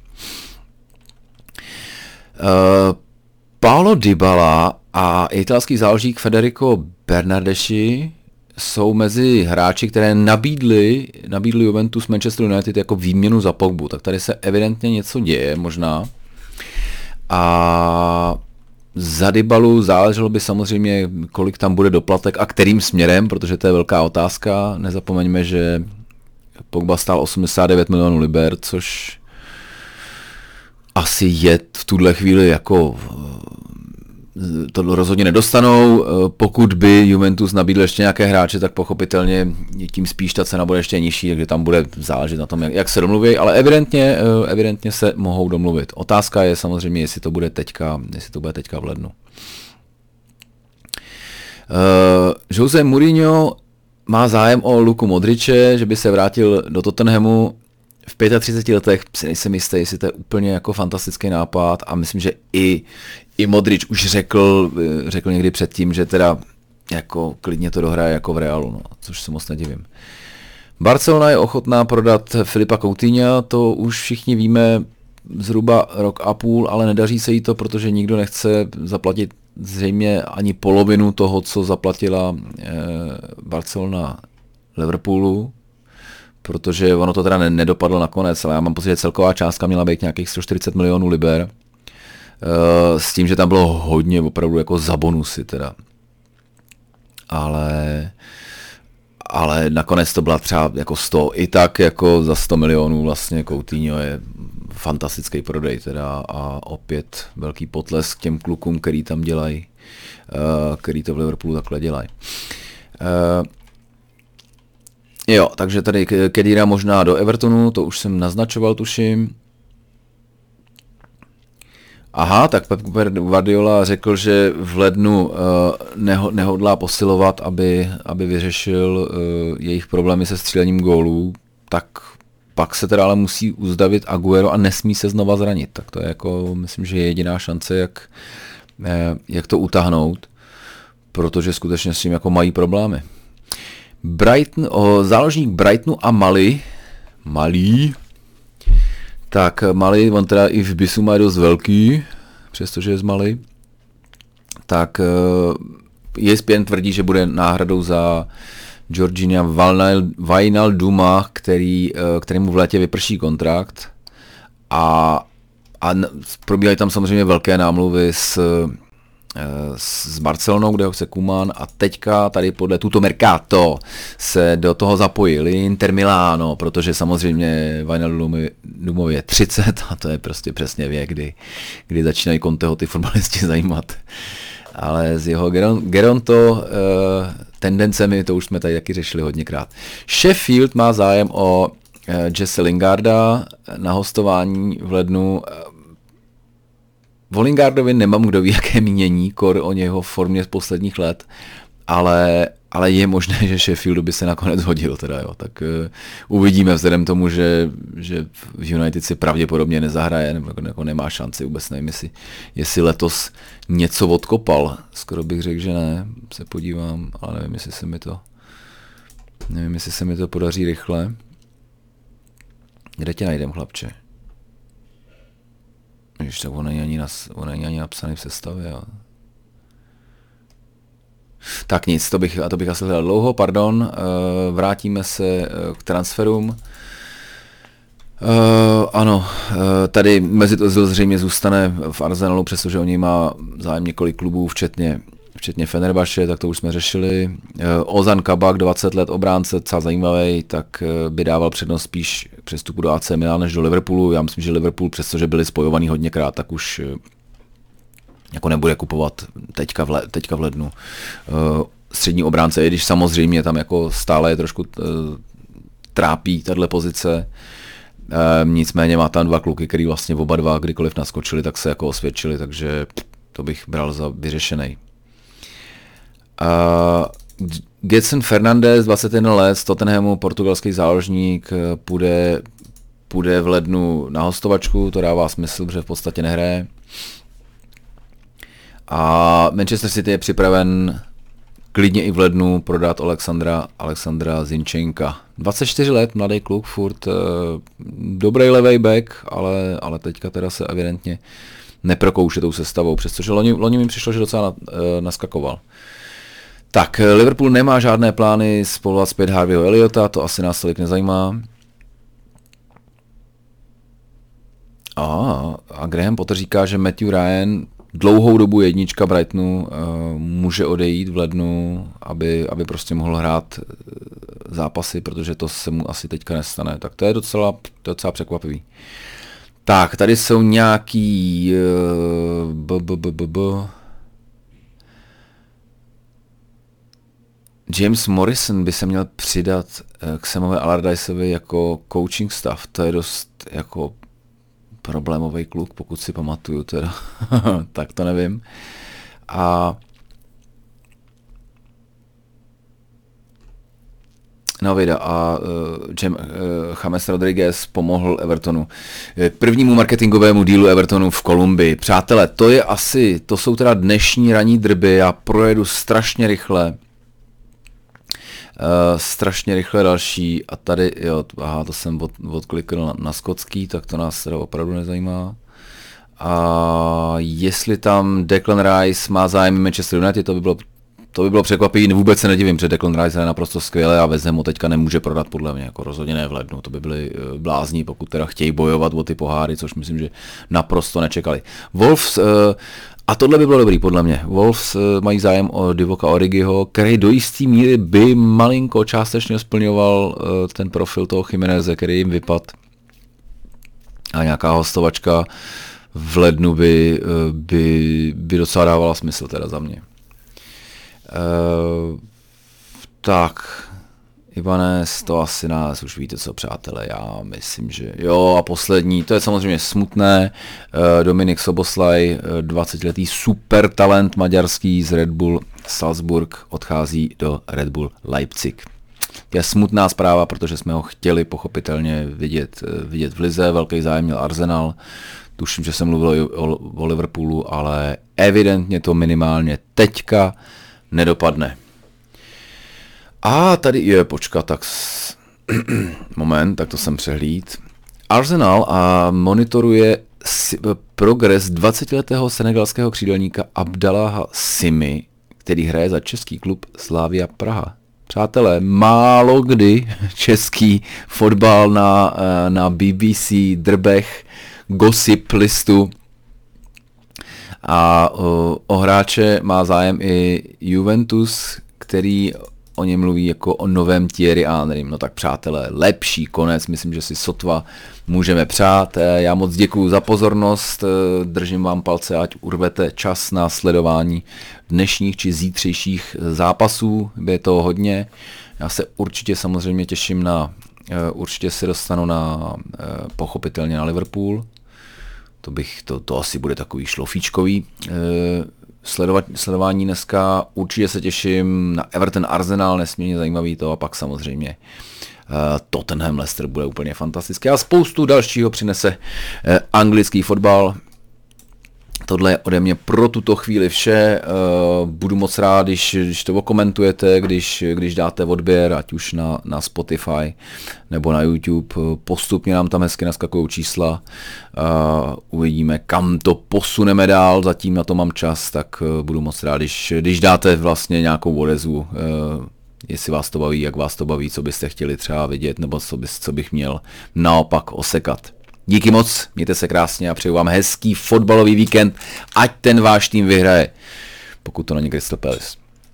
[2.39, 2.97] Uh,
[3.59, 8.11] Paolo Dybala a italský záložník Federico Bernardeschi
[8.57, 14.19] jsou mezi hráči, které nabídli, nabídli Juventus Manchester United jako výměnu za Pogbu, tak tady
[14.19, 16.03] se evidentně něco děje možná.
[17.29, 18.35] A
[18.95, 23.73] za Dybalu záleželo by samozřejmě, kolik tam bude doplatek a kterým směrem, protože to je
[23.73, 24.75] velká otázka.
[24.77, 25.83] Nezapomeňme, že
[26.69, 29.17] Pogba stál 89 milionů liber, což
[30.95, 32.95] asi je v tuhle chvíli jako
[34.71, 36.05] to rozhodně nedostanou.
[36.05, 39.47] Eh, pokud by Juventus nabídl ještě nějaké hráče, tak pochopitelně
[39.91, 42.89] tím spíš ta cena bude ještě nižší, takže tam bude záležet na tom, jak, jak
[42.89, 45.91] se domluví, ale evidentně, eh, evidentně se mohou domluvit.
[45.95, 49.11] Otázka je samozřejmě, jestli to bude teďka, jestli to bude teďka v lednu.
[51.69, 53.55] Uh, Jose Mourinho
[54.07, 57.55] má zájem o Luku Modriče, že by se vrátil do Tottenhamu
[58.07, 62.21] v 35 letech si nejsem jistý, jestli to je úplně jako fantastický nápad a myslím,
[62.21, 62.81] že i,
[63.37, 64.71] i Modrič už řekl,
[65.07, 66.37] řekl někdy předtím, že teda
[66.91, 69.85] jako klidně to dohraje jako v Realu, no, což se moc nedivím.
[70.79, 74.83] Barcelona je ochotná prodat Filipa Coutinho, to už všichni víme
[75.39, 80.53] zhruba rok a půl, ale nedaří se jí to, protože nikdo nechce zaplatit zřejmě ani
[80.53, 82.71] polovinu toho, co zaplatila eh,
[83.43, 84.19] Barcelona
[84.77, 85.53] Liverpoolu,
[86.43, 90.01] protože ono to teda nedopadlo nakonec, ale já mám pocit, že celková částka měla být
[90.01, 95.43] nějakých 140 milionů liber, eh, s tím, že tam bylo hodně opravdu jako za bonusy
[95.43, 95.75] teda.
[97.29, 98.11] Ale
[99.33, 103.99] ale nakonec to byla třeba jako 100, i tak jako za 100 milionů vlastně Coutinho
[103.99, 104.19] je
[104.71, 109.67] fantastický prodej teda a opět velký potlesk těm klukům, který tam dělají,
[110.29, 112.07] eh, který to v Liverpoolu takhle dělají.
[115.27, 119.35] Jo, takže tady Kedira možná do Evertonu, to už jsem naznačoval, tuším.
[122.13, 125.35] Aha, tak Pep Guardiola řekl, že v lednu uh,
[125.95, 131.33] neho, nehodlá posilovat, aby, aby vyřešil uh, jejich problémy se střílením gólů,
[131.69, 131.85] tak
[132.55, 135.69] pak se teda ale musí uzdavit Aguero a nesmí se znova zranit.
[135.73, 138.09] Tak to je jako, myslím, že je jediná šance, jak,
[138.85, 140.29] eh, jak to utáhnout,
[141.11, 143.01] protože skutečně s tím jako mají problémy.
[144.03, 146.61] Brighton, o, záložník Brightonu a Mali,
[147.25, 147.95] Malý,
[149.29, 152.03] tak Mali, on teda i v Bisu má dost velký,
[152.51, 153.39] přestože je z Mali,
[154.65, 155.01] tak
[156.31, 158.27] ESPN e tvrdí, že bude náhradou za
[158.87, 159.43] Georgina
[160.69, 163.89] Duma, který, e, kterému v létě vyprší kontrakt.
[164.69, 165.25] A,
[165.81, 165.91] a
[166.45, 168.39] probíhají tam samozřejmě velké námluvy s
[169.77, 173.79] s Barcelonou, kde ho chce Kuman a teďka tady podle tuto Mercato
[174.17, 178.35] se do toho zapojili Inter Milano, protože samozřejmě Wijnaldum
[179.09, 181.33] je 30 a to je prostě přesně věk, kdy,
[181.87, 183.91] kdy začínají Conteho ty fotbalisti zajímat.
[184.75, 186.59] Ale z jeho Geronto uh,
[187.59, 189.69] tendencemi, to už jsme tady taky řešili hodněkrát.
[190.09, 193.45] Sheffield má zájem o uh, Jesse Lingarda
[193.77, 195.41] na hostování v lednu.
[197.33, 201.25] Volingardovi nemám kdo ví, jaké mínění, kor o něho formě z posledních let,
[201.87, 205.33] ale, ale je možné, že Sheffieldu by se nakonec hodil, teda jo.
[205.33, 208.25] tak uh, uvidíme vzhledem tomu, že, že
[208.59, 212.09] v United si pravděpodobně nezahraje, nebo jako nemá šanci, vůbec nevím, jestli,
[212.55, 213.31] jestli letos
[213.69, 218.19] něco odkopal, skoro bych řekl, že ne, se podívám, ale nevím, jestli se mi to
[219.49, 221.15] nevím, jestli se mi to podaří rychle.
[222.97, 223.91] Kde tě najdem, chlapče?
[226.17, 228.69] Když tak on není ani, nas, on není ani napsaný v sestavě.
[228.69, 228.81] Jo.
[231.67, 233.81] Tak nic, to bych, a to bych asi hledal dlouho, pardon.
[233.81, 236.49] Uh, vrátíme se uh, k transferům.
[236.49, 236.55] Uh,
[238.93, 239.57] ano, uh,
[239.91, 245.01] tady mezi to zřejmě zůstane v Arsenalu, přestože o něj má zájem několik klubů, včetně
[245.37, 247.31] včetně Fenerbaše, tak to už jsme řešili.
[247.59, 252.81] Eh, Ozan Kabak, 20 let obránce, docela zajímavý, tak eh, by dával přednost spíš přestupu
[252.81, 254.11] do AC Milan než do Liverpoolu.
[254.11, 256.95] Já myslím, že Liverpool, přestože byli spojovaný hodněkrát, tak už eh,
[258.33, 260.71] jako nebude kupovat teďka v, le, teďka v lednu.
[261.91, 264.65] Střední obránce, i když samozřejmě tam jako stále je trošku
[265.93, 267.29] trápí tahle pozice.
[268.43, 272.37] Nicméně má tam dva kluky, který vlastně oba dva kdykoliv naskočili, tak se jako osvědčili,
[272.37, 272.85] takže
[273.31, 274.77] to bych bral za vyřešený.
[276.43, 277.07] Uh,
[277.81, 281.49] Getson Fernandez, 21 let, z Tottenhamu, portugalský záložník,
[281.85, 282.41] půjde,
[283.07, 286.67] půjde v lednu na hostovačku, to dává smysl, protože v podstatě nehraje.
[288.87, 291.01] A Manchester City je připraven
[291.71, 295.17] klidně i v lednu prodat Alexandra, Alexandra Zinčenka.
[295.37, 297.13] 24 let, mladý kluk, furt uh,
[297.97, 301.19] dobrý levý back, ale, ale teďka teda se evidentně
[301.83, 304.55] neprokouše tou sestavou, přestože loni, loni mi přišlo, že docela uh,
[304.99, 305.59] naskakoval.
[306.73, 311.41] Tak, Liverpool nemá žádné plány spolovat zpět Harveyho Eliota, to asi nás tolik nezajímá.
[314.95, 315.05] A,
[315.71, 321.17] a Graham Potter říká, že Matthew Ryan dlouhou dobu jednička Brightonu uh, může odejít v
[321.17, 323.63] lednu, aby, aby prostě mohl hrát eh,
[324.49, 326.77] zápasy, protože to se mu asi teďka nestane.
[326.79, 328.63] Tak to je docela, to je docela překvapivý.
[329.65, 331.53] Tak, tady jsou nějaký
[332.45, 333.39] uh, b, b, b, b, b.
[337.79, 339.67] James Morrison by se měl přidat
[340.17, 342.67] k Samovi Allardyceovi jako coaching staff.
[342.67, 343.93] To je dost jako
[344.81, 346.93] problémový kluk, pokud si pamatuju teda,
[347.71, 348.41] tak to nevím.
[349.27, 349.77] A
[354.61, 355.47] No vida a uh,
[356.03, 356.19] Jam, uh,
[356.83, 358.67] James Rodriguez pomohl Evertonu.
[359.39, 361.75] Prvnímu marketingovému dílu Evertonu v Kolumbii.
[361.75, 366.73] Přátelé, to je asi, to jsou teda dnešní ranní drby, já projedu strašně rychle.
[368.59, 373.67] Uh, strašně rychle další a tady, jo, aha, to jsem od, odklikl na, na skotský,
[373.67, 375.35] tak to nás teda opravdu nezajímá.
[376.19, 380.57] A jestli tam Declan Rice má zájem Manchester United, to by bylo
[381.13, 384.35] to by bylo překvapivé, vůbec se nedivím, že Declan Rice je naprosto skvělé a Vezem
[384.35, 387.37] ho teďka nemůže prodat podle mě, jako rozhodně ne v lednu, to by byli eh,
[387.37, 390.09] blázní, pokud teda chtějí bojovat o ty poháry, což myslím, že
[390.49, 391.41] naprosto nečekali.
[391.73, 392.23] Wolves uh,
[393.07, 394.21] a tohle by bylo dobrý, podle mě.
[394.25, 400.15] Wolves eh, mají zájem o Divoka Origiho, který do jisté míry by malinko částečně splňoval
[400.17, 402.51] eh, ten profil toho Chimeneze, který jim vypad.
[404.13, 405.23] A nějaká hostovačka
[405.93, 409.81] v lednu by, eh, by, by docela dávala smysl teda za mě.
[411.13, 411.99] Uh,
[413.01, 413.63] tak,
[414.35, 418.35] Ibanez, to asi nás už víte co, přátelé, já myslím, že jo.
[418.37, 424.91] A poslední, to je samozřejmě smutné, eh, Dominik Soboslaj, 20-letý eh, super talent maďarský z
[424.91, 428.63] Red Bull Salzburg, odchází do Red Bull Leipzig.
[429.33, 434.05] Je smutná zpráva, protože jsme ho chtěli pochopitelně vidět, eh, vidět v Lize, velký zájem
[434.05, 434.73] měl Arsenal,
[435.35, 440.35] tuším, že jsem mluvil o, o Liverpoolu, ale evidentně to minimálně teďka
[440.91, 441.57] nedopadne.
[443.23, 444.65] A tady je, počkat, tak
[446.15, 447.57] moment, tak to jsem přehlíd.
[448.09, 449.97] Arsenal a monitoruje
[450.95, 455.07] progres 20-letého senegalského křídelníka Abdallaha Simi,
[455.37, 457.75] který hraje za český klub Slavia Praha.
[458.07, 464.25] Přátelé, málo kdy český fotbal na, eh, na BBC drbech
[464.67, 465.89] gossip listu
[467.63, 472.31] a o, o hráče má zájem i Juventus, který
[472.75, 474.89] o něm mluví jako o novém Thierry Henrym.
[474.89, 477.65] No tak přátelé, lepší konec, myslím, že si sotva
[478.07, 478.97] můžeme přát.
[478.97, 484.23] Eh, já moc děkuji za pozornost, eh, držím vám palce, ať urvete čas na sledování
[484.69, 488.07] dnešních či zítřejších zápasů, je to hodně.
[488.59, 490.53] Já se určitě samozřejmě těším na,
[490.89, 492.55] eh, určitě se dostanu na,
[493.15, 494.45] pochopitelně na Liverpool,
[495.41, 497.65] to bych, to, to asi bude takový šlofíčkový
[498.83, 500.45] sledovat, sledování dneska.
[500.53, 504.57] Určitě se těším na Everton Arsenal, nesmírně zajímavý to a pak samozřejmě
[505.29, 505.35] uh,
[505.69, 510.75] Tottenham Leicester bude úplně fantastický a spoustu dalšího přinese uh, anglický fotbal.
[512.05, 514.21] Tohle je ode mě pro tuto chvíli vše.
[514.21, 514.25] Eh,
[514.85, 519.61] budu moc rád, když, když to okomentujete, když, když dáte odběr, ať už na, na
[519.61, 520.33] Spotify
[520.91, 521.75] nebo na YouTube.
[522.03, 524.01] Postupně nám tam hezky naskakují čísla.
[525.29, 527.43] Uvidíme, kam to posuneme dál.
[527.43, 531.35] Zatím na to mám čas, tak eh, budu moc rád, když, když dáte vlastně nějakou
[531.35, 535.59] odezvu eh, jestli vás to baví, jak vás to baví, co byste chtěli třeba vidět,
[535.59, 536.81] nebo co, by, co bych měl
[537.15, 538.33] naopak osekat.
[538.65, 541.95] Díky moc, mějte se krásně a přeju vám hezký fotbalový víkend,
[542.35, 543.69] ať ten váš tým vyhraje,
[544.43, 545.62] pokud to není Crystal Palace.